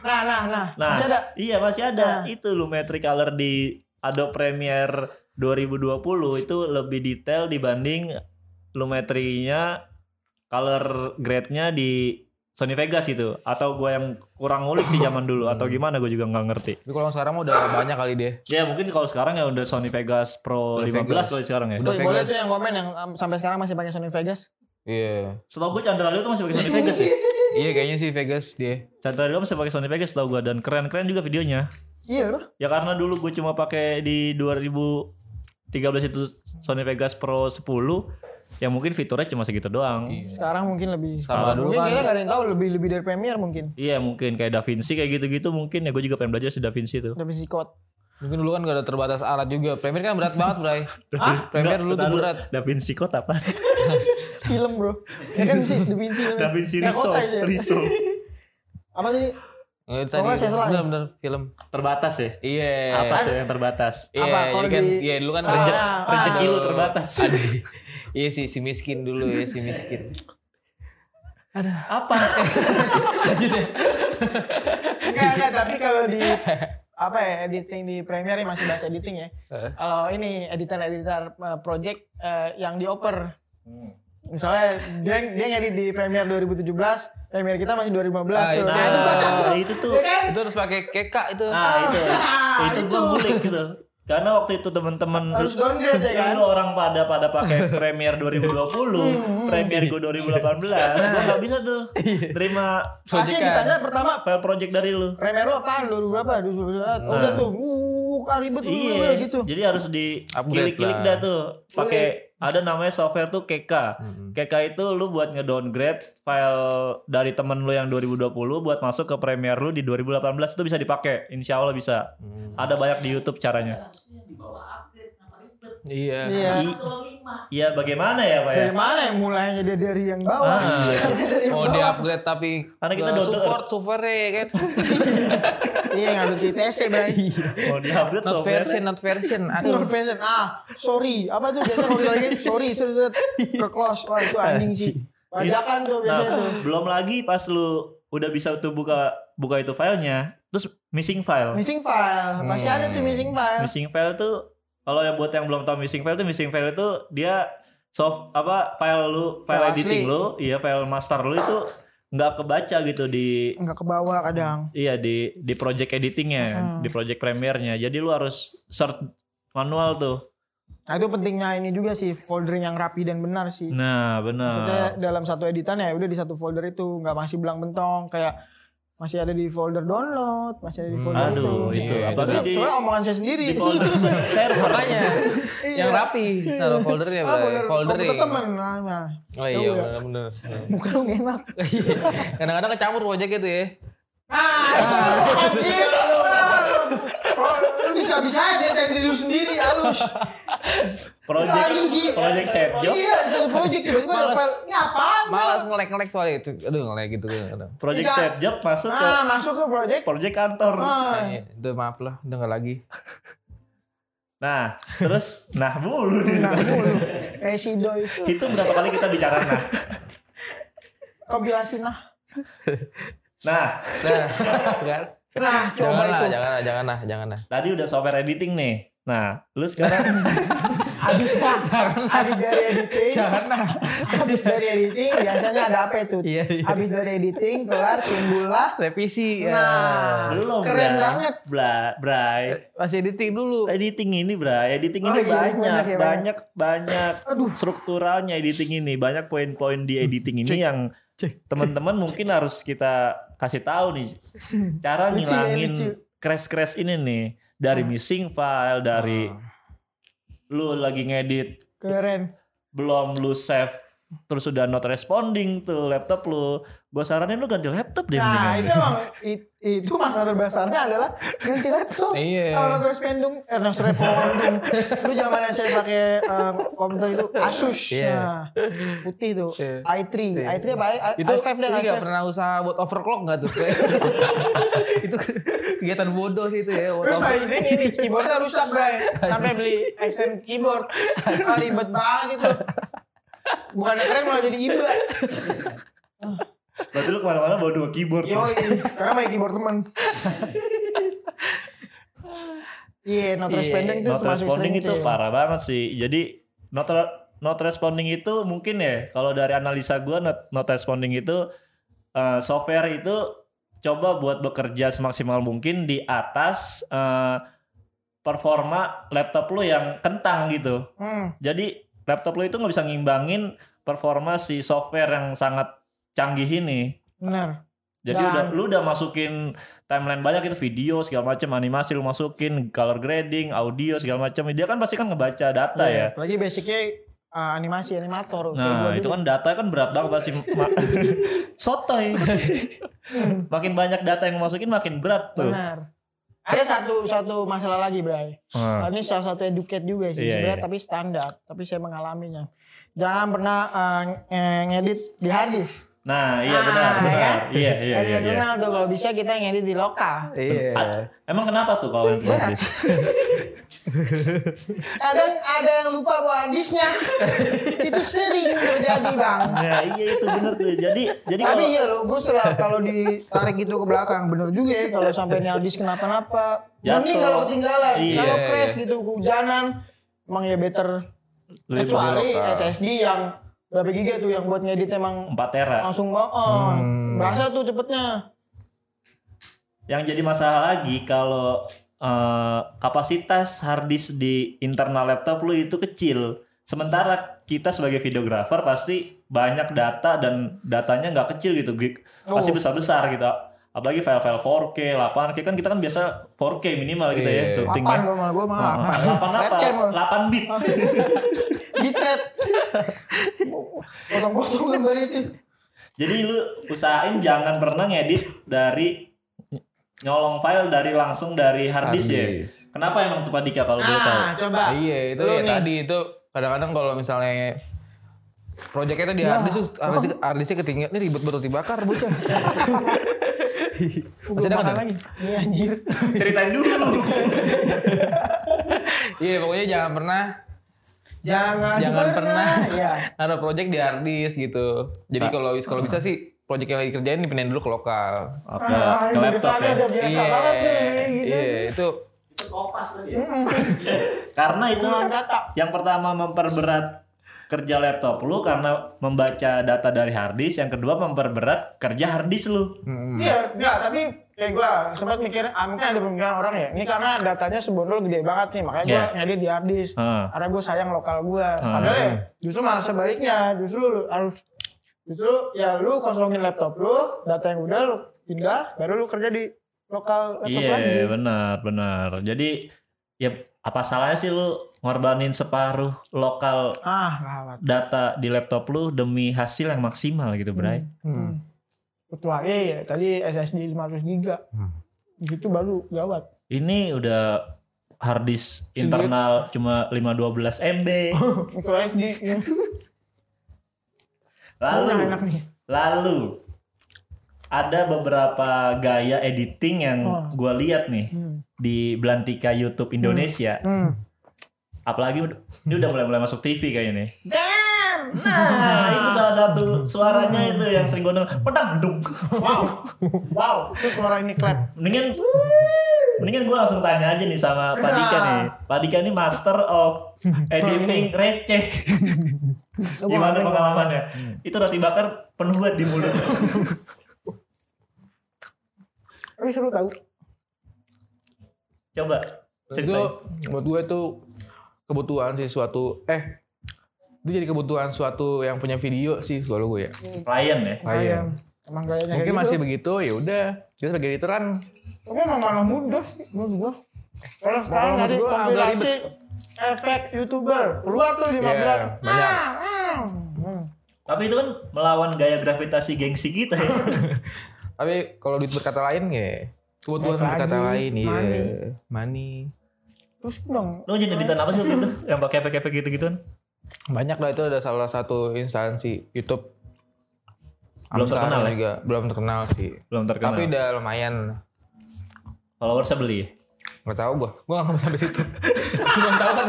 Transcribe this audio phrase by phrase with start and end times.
[0.00, 0.66] nah, nah, nah.
[0.74, 1.18] nah Masih ada?
[1.36, 2.24] iya masih ada Nah.
[2.24, 3.52] itu Lumetri Color di
[4.00, 6.00] Adobe Premiere 2020
[6.40, 8.16] itu lebih detail dibanding
[8.72, 9.84] Lumetrinya
[10.46, 10.84] color
[11.16, 12.23] grade-nya di
[12.54, 16.22] Sony Vegas itu atau gue yang kurang ngulik sih zaman dulu atau gimana gue juga
[16.24, 18.30] nggak ngerti Tapi kalau sekarang mah udah banyak kali dia.
[18.46, 21.26] ya mungkin kalau sekarang ya udah Sony Vegas Pro Udah 15 Vegas.
[21.28, 23.90] kali sekarang ya Udah Tuh, boleh tuh yang komen yang um, sampai sekarang masih pakai
[23.90, 24.54] Sony Vegas.
[24.82, 25.42] Iya.
[25.44, 27.10] setahu gue Chandra Leo tuh masih pakai Sony Vegas ya
[27.54, 28.74] Iya kayaknya sih Vegas dia.
[28.98, 31.66] Chandra Leo masih pakai Sony Vegas setahu gue dan keren-keren juga videonya
[32.04, 32.42] Iya loh.
[32.54, 35.10] ya karena dulu gue cuma pakai di 2013
[36.04, 36.22] itu
[36.60, 37.64] Sony Vegas Pro 10
[38.62, 40.06] yang mungkin fiturnya cuma segitu doang.
[40.10, 40.34] Iya.
[40.38, 41.22] Sekarang mungkin lebih.
[41.22, 41.86] Sama dulu mungkin kan.
[41.86, 43.64] kayaknya nggak ada yang tahu lebih lebih dari Premiere mungkin.
[43.74, 47.14] Iya mungkin kayak DaVinci kayak gitu-gitu mungkin ya gue juga pengen belajar si DaVinci tuh.
[47.16, 47.70] Tapi si code.
[48.22, 49.74] Mungkin dulu kan gak ada terbatas alat juga.
[49.74, 50.80] Premiere kan berat banget, Bray.
[51.22, 51.50] Hah?
[51.50, 52.36] Premiere dulu tuh berat.
[52.54, 53.34] DaVinci Code apa?
[54.48, 54.92] Film bro.
[55.34, 56.22] Ya kan si Da Vinci.
[56.42, 57.48] DaVinci kota Resolve.
[57.48, 57.88] Resolve.
[58.94, 59.26] Apa sih?
[59.84, 60.68] Oh, itu tadi saya salah.
[60.72, 61.52] bener-bener film.
[61.68, 62.30] Terbatas ya?
[62.40, 62.72] Iya.
[63.04, 63.94] Apa tuh yang terbatas?
[64.16, 66.62] Iya, Apa, jadi kalau kan di- iya dulu kan Ah, rezeki ah, Rezeki lu Aduh.
[66.64, 67.06] terbatas.
[68.14, 70.14] Iya sih si miskin dulu ya si miskin.
[71.86, 72.14] Apa?
[73.30, 73.64] Lanjut ya.
[75.02, 76.22] Enggak, enggak, tapi kalau di
[76.94, 79.28] apa ya editing di Premiere ya, masih bahas editing ya.
[79.50, 79.70] Eh.
[79.74, 83.34] Kalau ini editor-editor uh, project uh, yang dioper.
[84.24, 86.64] Misalnya dia dia ngedit di Premiere 2017,
[87.28, 88.54] Premiere kita masih 2015 Ah, tuh.
[88.54, 88.62] itu.
[88.64, 88.98] Nah, itu.
[89.04, 89.92] Nah, itu tuh.
[89.94, 90.22] Ya kan?
[90.32, 91.46] Itu harus pakai keka itu.
[91.50, 91.98] Ah, itu.
[92.08, 93.64] Ah, itu gue ngulik gitu.
[94.04, 96.36] Karena waktu itu teman-teman Harus downgrade ya kan?
[96.36, 101.88] Dulu orang pada pada pakai Premiere 2020, Premiere gue 2018, gue nggak bisa tuh
[102.36, 105.16] terima Pasti ditanya pertama file project dari lu.
[105.16, 105.88] Premiere lo apaan?
[105.88, 106.32] 2000 berapa?
[106.44, 107.08] 2012.
[107.08, 107.50] Udah tuh.
[108.24, 109.38] Uh, kan ribet Iya, gitu.
[109.44, 111.04] jadi harus di kilik-kilik lah.
[111.04, 111.40] dah tuh.
[111.70, 113.72] Pakai ada namanya software tuh KK.
[114.00, 114.28] Hmm.
[114.32, 119.60] KK itu lu buat ngedowngrade file dari temen lu yang 2020 buat masuk ke Premiere
[119.60, 120.20] lu di 2018
[120.52, 121.28] itu bisa dipakai.
[121.32, 122.16] Insya Allah bisa.
[122.20, 122.52] Hmm.
[122.56, 123.88] Ada banyak di YouTube caranya.
[125.84, 126.20] Iya.
[126.26, 126.52] Iya.
[127.50, 128.60] Iya, bagaimana ya, Pak ya?
[128.62, 130.48] Dari mana ya mulainya dia dari yang bawah?
[130.48, 131.72] Ah, Sekarang dari yang Mau bawah.
[131.72, 133.28] di upgrade tapi Karena kita download.
[133.30, 134.48] support software ya kan.
[135.94, 137.30] Iya, yang harus ITC, Bray.
[137.70, 138.66] Mau di-upgrade Not software.
[138.66, 139.42] version, not version.
[139.54, 139.86] Aduh, Aduh.
[139.86, 140.18] version.
[140.18, 140.44] Ah,
[140.74, 141.30] sorry.
[141.30, 142.92] Apa tuh biasanya kalau lagi sorry, sorry,
[143.54, 144.02] ke close.
[144.04, 144.92] Wah, itu anjing sih.
[145.30, 146.50] Bajakan tuh biasanya Nah, tuh.
[146.62, 147.68] belum lagi pas lu
[148.08, 151.54] udah bisa tuh buka buka itu filenya, terus missing file.
[151.54, 152.42] Missing file.
[152.42, 152.74] Pasti Hmm.
[152.76, 153.60] ada tuh missing file.
[153.62, 154.34] Missing file tuh
[154.84, 157.48] kalau yang buat yang belum tahu missing file tuh missing file itu dia
[157.88, 160.10] soft apa file lu file, File editing asli.
[160.10, 161.56] lu, iya file master lu itu
[162.10, 164.70] nggak kebaca gitu di Enggak ke bawah kadang.
[164.72, 166.78] iya di di project editingnya, Hmm.
[166.78, 167.74] di project premiere-nya.
[167.76, 169.02] Jadi lu harus search
[169.50, 170.18] manual tuh.
[170.84, 173.66] Nah, itu pentingnya ini juga sih foldering yang rapi dan benar sih.
[173.66, 174.52] Nah, Maksudnya
[174.92, 175.00] benar.
[175.00, 178.36] dalam satu editan ya udah di satu folder itu nggak masih belang bentong kayak
[178.94, 181.82] masih ada di folder download, masih ada di Hmm, folder Aduh, itu.
[181.82, 183.44] itu Iya, apalagi Itu di soalnya omongan saya sendiri.
[183.44, 183.90] di folder
[184.30, 184.58] server.
[184.64, 185.00] Makanya
[185.64, 185.76] Iya.
[185.76, 187.34] yang rapi taruh foldernya Ah, bro.
[187.34, 187.98] folder Foldering.
[188.06, 188.46] komputer temen.
[188.54, 189.04] Nah, nah.
[189.34, 189.86] Oh iya Ya.
[190.68, 191.40] Muka lu nggak enak.
[192.38, 193.64] Kadang-kadang kecampur project itu ya.
[194.26, 194.72] Ah,
[195.42, 195.88] anjir.
[197.34, 200.00] Lu bisa bisa aja dari diri lu sendiri halus.
[201.24, 201.56] Project
[202.12, 202.92] project set job.
[202.92, 204.54] Iya, di satu project tiba-tiba ada file.
[204.62, 205.24] Ini apaan?
[205.26, 206.50] Malas ngelek-ngelek soalnya itu.
[206.62, 207.26] Aduh ngelek gitu.
[207.76, 208.16] Project Tidak.
[208.18, 210.02] set job masuk ke Nah, masuk ke project.
[210.02, 210.74] project kantor.
[210.78, 212.74] Ah, Iya, itu maaf lah, udah nggak lagi.
[214.36, 215.26] Nah, terus
[215.60, 216.36] nah mulu nih.
[216.38, 216.92] nah, mulu.
[217.38, 218.04] Kayak si Doi.
[218.26, 219.60] Itu berapa kali kita bicara nah.
[221.24, 221.96] Kompilasi nah.
[223.42, 224.24] Nah, Nah,
[224.82, 225.02] kan?
[225.34, 226.26] Nah, coba jangan lah, itu.
[226.30, 227.40] jangan lah, jangan lah, jangan lah.
[227.44, 228.74] tadi udah software editing nih.
[229.02, 230.22] Nah, lu sekarang
[231.04, 231.32] Habis
[232.16, 233.12] habis dari editing.
[234.08, 236.18] Habis dari editing biasanya ada apa itu?
[236.24, 236.64] Iya, iya.
[236.64, 239.44] Habis dari editing kelar timbullah Revisi.
[239.44, 240.32] Nah.
[240.32, 240.40] ya.
[240.40, 241.02] belum Keren Bray.
[241.04, 241.34] banget.
[241.44, 242.44] Bra, Bray.
[242.80, 243.60] Masih editing dulu.
[243.68, 244.66] Editing ini, Bray.
[244.80, 247.50] Editing Oh ini iya, banyak, banyak ya, banyak, banyak, Aduh.
[247.52, 250.90] strukturalnya editing ini, banyak poin-poin di editing ini yang
[251.46, 254.08] teman-teman mungkin harus kita kasih tahu nih
[254.82, 255.72] cara ya, ngilangin
[256.18, 259.30] crash-crash ini nih dari missing file, dari
[260.48, 262.32] lu lagi ngedit Keren.
[262.72, 263.83] belum lu save
[264.24, 268.58] terus udah not responding tuh laptop lu gue saranin lu ganti laptop deh Nah, mendingan.
[268.60, 272.12] itu emang it- itu masalah terbesarnya adalah ganti laptop.
[272.14, 272.52] Iya.
[272.52, 274.54] Kalau terus pendung, eh terus responding.
[275.00, 277.78] Lu zaman saya pakai eh, komputer itu Asus.
[277.90, 278.12] Iya.
[278.14, 278.42] Nah,
[279.02, 279.50] putih tuh.
[279.56, 279.80] Iya.
[279.82, 280.14] i3.
[280.14, 280.46] Iya.
[280.52, 280.84] i3 apa?
[280.86, 282.04] I- Itu i5 deh, ini nggak i5.
[282.04, 283.50] pernah usaha buat overclock nggak tuh?
[285.06, 285.16] itu
[285.80, 286.92] kegiatan bodoh sih itu ya.
[286.94, 288.94] Terus sering ini keyboardnya rusak, Bray.
[289.22, 290.86] Sampai beli extend keyboard.
[291.24, 292.50] Ah, ribet banget itu.
[293.74, 294.88] Bukan keren malah jadi iba.
[296.74, 298.24] berarti lu ke mana-mana bawa dua keyboard.
[298.24, 298.54] Yoi,
[298.88, 299.76] sekarang pakai keyboard temen.
[303.04, 305.04] Iya, not Iya, responding itu not responding itu tuh.
[305.04, 306.40] parah banget sih jadi
[306.72, 306.88] not
[307.38, 311.52] not responding itu mungkin ya kalau dari analisa gue not, not responding itu
[312.10, 313.12] eh, software itu
[313.78, 317.36] coba buat bekerja semaksimal mungkin di atas eh,
[318.24, 324.40] performa laptop lu yang kentang gitu Hmm, jadi laptop lu itu nggak bisa ngimbangin performa
[324.40, 325.68] si software yang sangat
[326.14, 327.64] canggih ini benar.
[328.04, 329.56] jadi Dan- udah lu udah masukin
[329.88, 334.48] timeline banyak itu video segala macam animasi lu masukin color grading, audio segala macam.
[334.52, 336.12] Dia kan pasti kan ngebaca data ya.
[336.12, 337.00] Apalagi basicnya
[337.32, 338.52] uh, animasi animator.
[338.52, 340.30] Nah, itu kan data kan berat banget pasti.
[341.64, 342.16] Sotoy.
[343.52, 345.52] makin banyak data yang masukin makin berat tuh.
[345.52, 345.93] Benar.
[346.44, 348.36] Ada satu satu masalah lagi, Bray.
[348.52, 348.92] Hmm.
[348.92, 350.64] Ini salah satu educate juga sih Iya, sebenarnya iya.
[350.68, 352.52] tapi standar, tapi saya mengalaminya.
[352.92, 355.88] Jangan pernah uh, nge- ngedit di harddisk.
[356.04, 357.16] Nah, iya Ah, benar, ya benar.
[357.16, 357.38] kan?
[357.48, 358.18] Iya, iya, iya, iya.
[358.20, 360.36] jurnal tuh kalau bisa kita ngedit di lokal.
[360.36, 361.08] Iya.
[361.24, 362.52] Emang kenapa tuh kalau yang Berat.
[362.52, 362.64] harddisk?
[364.94, 366.88] Kadang ada yang lupa bawa harddisknya.
[367.88, 369.40] itu sering terjadi, Bang.
[369.50, 370.72] Nah, iya itu benar tuh.
[370.74, 374.72] Jadi jadi Tapi kalau iya loh, gue setelah kalau ditarik itu ke belakang bener juga
[374.74, 376.68] ya kalau sampai nih harddisk kenapa-napa.
[376.80, 378.16] Mending kalau ketinggalan, Iya.
[378.20, 379.64] kalau crash gitu kehujanan,
[380.22, 380.88] emang ya better
[381.66, 382.28] lebih kecuali.
[382.52, 383.20] SSD yang
[383.74, 385.82] berapa giga tuh yang buat ngedit emang 4 tera.
[385.82, 386.78] langsung on.
[386.78, 387.18] Hmm.
[387.18, 388.30] Berasa tuh cepetnya.
[389.84, 391.66] Yang jadi masalah lagi kalau
[391.98, 396.38] eh, kapasitas hard disk di internal laptop lu itu kecil.
[396.62, 402.00] Sementara kita sebagai videografer pasti banyak data dan datanya nggak kecil gitu, gig.
[402.24, 402.56] Pasti Oh.
[402.56, 403.26] besar-besar gitu.
[403.74, 406.00] Apalagi file-file 4K, 8K kan kita kan biasa
[406.32, 407.54] 4K minimal gitu ya Iya.
[407.58, 407.82] syuting.
[407.82, 408.86] Apaan gue malah gue malah apa?
[408.94, 409.42] 8 apa?
[409.50, 409.88] Webcam gua.
[409.90, 410.44] 8 bit.
[411.84, 412.20] Gitret.
[414.06, 415.20] Potong-potong gambar itu.
[415.94, 419.10] Jadi lu usahain jangan pernah ngedit dari
[420.02, 422.26] nyolong file dari langsung dari hard disk ya.
[422.70, 424.18] Kenapa emang tuh Pak Dika kalau boleh tahu?
[424.20, 424.60] Ah, coba.
[424.60, 425.50] Ah, iya itu Lu ya nih.
[425.52, 425.98] tadi itu
[426.30, 427.58] kadang-kadang kalau misalnya
[428.70, 429.30] proyeknya itu di Ya.
[429.34, 432.10] harddisk tuh harddisk harddisknya ketinggian ini ribet betul dibakar bocah.
[433.74, 434.94] Gue Masih ada lagi.
[435.18, 435.70] Iya anjir.
[436.20, 436.88] Ceritain dulu.
[439.18, 440.22] Iya pokoknya jangan pernah
[441.24, 442.48] Jangan, Jangan pernah.
[442.68, 442.92] Iya.
[443.16, 444.92] naruh project di harddisk gitu.
[445.08, 448.14] Jadi kalau kalau bisa sih project yang lagi kerjain dipindahin dulu ke lokal.
[448.44, 449.72] Oke, Ah, ke laptop ya.
[449.72, 451.32] udah biasa banget nih kayak gitu.
[451.32, 451.86] Iya, itu
[454.34, 454.88] Karena itu
[455.56, 457.03] yang pertama memperberat
[457.54, 462.48] kerja laptop lu karena membaca data dari hard disk, yang kedua memperberat kerja hard disk
[462.48, 462.82] lu.
[462.82, 466.82] hmm, Iya, enggak, tapi kayak gue sempat mikir, ah, mungkin ada pemikiran orang ya, ini
[466.82, 469.06] karena datanya sebondol gede banget nih, makanya gue Iya.
[469.14, 469.92] ngedit di hard disk.
[469.94, 470.24] Heeh.
[470.28, 471.48] Karena gue sayang lokal gue.
[471.60, 474.36] Padahal ya, justru malah sebaliknya, justru lu harus,
[475.04, 479.46] justru ya lu kosongin laptop lu, data yang udah lu pindah, baru lu kerja di
[479.86, 480.94] lokal laptop Iya, lagi.
[481.06, 482.08] benar, benar.
[482.20, 482.66] Jadi
[483.14, 483.30] ya
[483.62, 487.16] apa salahnya sih lu ngorbanin separuh lokal Ah,
[487.58, 490.84] data di laptop lu demi hasil yang maksimal gitu, Bray.
[491.00, 491.40] hmm.
[492.06, 494.44] Kecuali ya, tadi SSD 500 giga.
[494.52, 494.70] Hmm.
[495.18, 496.28] Gitu baru gawat.
[496.46, 497.48] Ini udah
[497.96, 500.88] hard disk internal cuma 512 MB.
[501.50, 502.02] Micro SD.
[504.60, 505.40] Lalu enak nih.
[505.66, 506.18] Lalu
[507.48, 510.24] ada beberapa gaya editing yang Oh.
[510.34, 511.40] gua lihat nih Hmm.
[511.56, 513.58] di Belantika YouTube Indonesia.
[513.60, 513.96] Hmm.
[514.84, 515.24] Apalagi
[515.64, 517.08] ini udah mulai-mulai masuk TV kayaknya nih.
[518.14, 521.40] Nah, itu salah satu suaranya itu yang sering gua denger.
[521.40, 521.98] Pedang dung.
[522.36, 522.84] Wow.
[523.32, 524.76] Wow, itu suara ini clap.
[524.76, 525.16] Mendingan
[526.20, 528.44] mendingan gua langsung tanya aja nih sama Pak Dika nih.
[528.68, 530.20] Pak Dika ini master of
[530.52, 531.62] editing receh.
[533.02, 534.02] Gimana pengalamannya?
[534.44, 536.12] Itu roti bakar penuh banget di mulut.
[539.34, 539.88] Tapi seru tau.
[541.94, 542.18] Coba
[542.74, 543.06] itu ceritain.
[543.54, 544.00] buat gue itu
[544.84, 546.44] kebutuhan sih suatu eh
[547.24, 549.90] itu jadi kebutuhan suatu yang punya video sih kalau gue ya.
[550.20, 550.76] Klien ya.
[550.84, 551.20] Kayak
[551.64, 552.64] emang gayanya Mungkin kayak masih gitu.
[552.68, 553.44] begitu ya udah.
[553.80, 554.44] Kita sebagai editor kan
[555.04, 556.72] Tapi emang malah mudah sih menurut gua.
[557.40, 558.92] Kalau sekarang agak kompilasi
[559.56, 560.84] efek YouTuber.
[560.84, 561.40] Keluar tuh 15.
[561.40, 561.52] Iya,
[562.04, 562.28] banyak.
[562.28, 562.96] Ah, ah.
[563.40, 563.62] Hmm.
[564.04, 566.70] Tapi itu kan melawan gaya gravitasi gengsi kita ya.
[567.80, 569.50] tapi kalau duit berkata lain ya
[569.82, 571.08] kebutuhan berkata lain iya.
[571.08, 571.44] money.
[571.88, 572.32] Money.
[573.24, 573.80] Terus dong.
[573.88, 574.88] Lo jadi editan apa sih waktu itu?
[575.08, 576.20] Yang pakai efek-efek gitu-gituan?
[576.92, 579.48] Banyak lah itu ada salah satu instansi YouTube.
[580.92, 581.50] Belum Sampai terkenal ya?
[581.56, 582.68] juga belum terkenal sih.
[582.92, 583.32] Belum terkenal.
[583.32, 584.14] Tapi udah lumayan.
[585.56, 586.28] Followersnya beli ya?
[586.84, 587.30] Gak tau gua.
[587.48, 588.20] Gua gak mau sampai situ.
[588.92, 589.46] Cuma tahu kan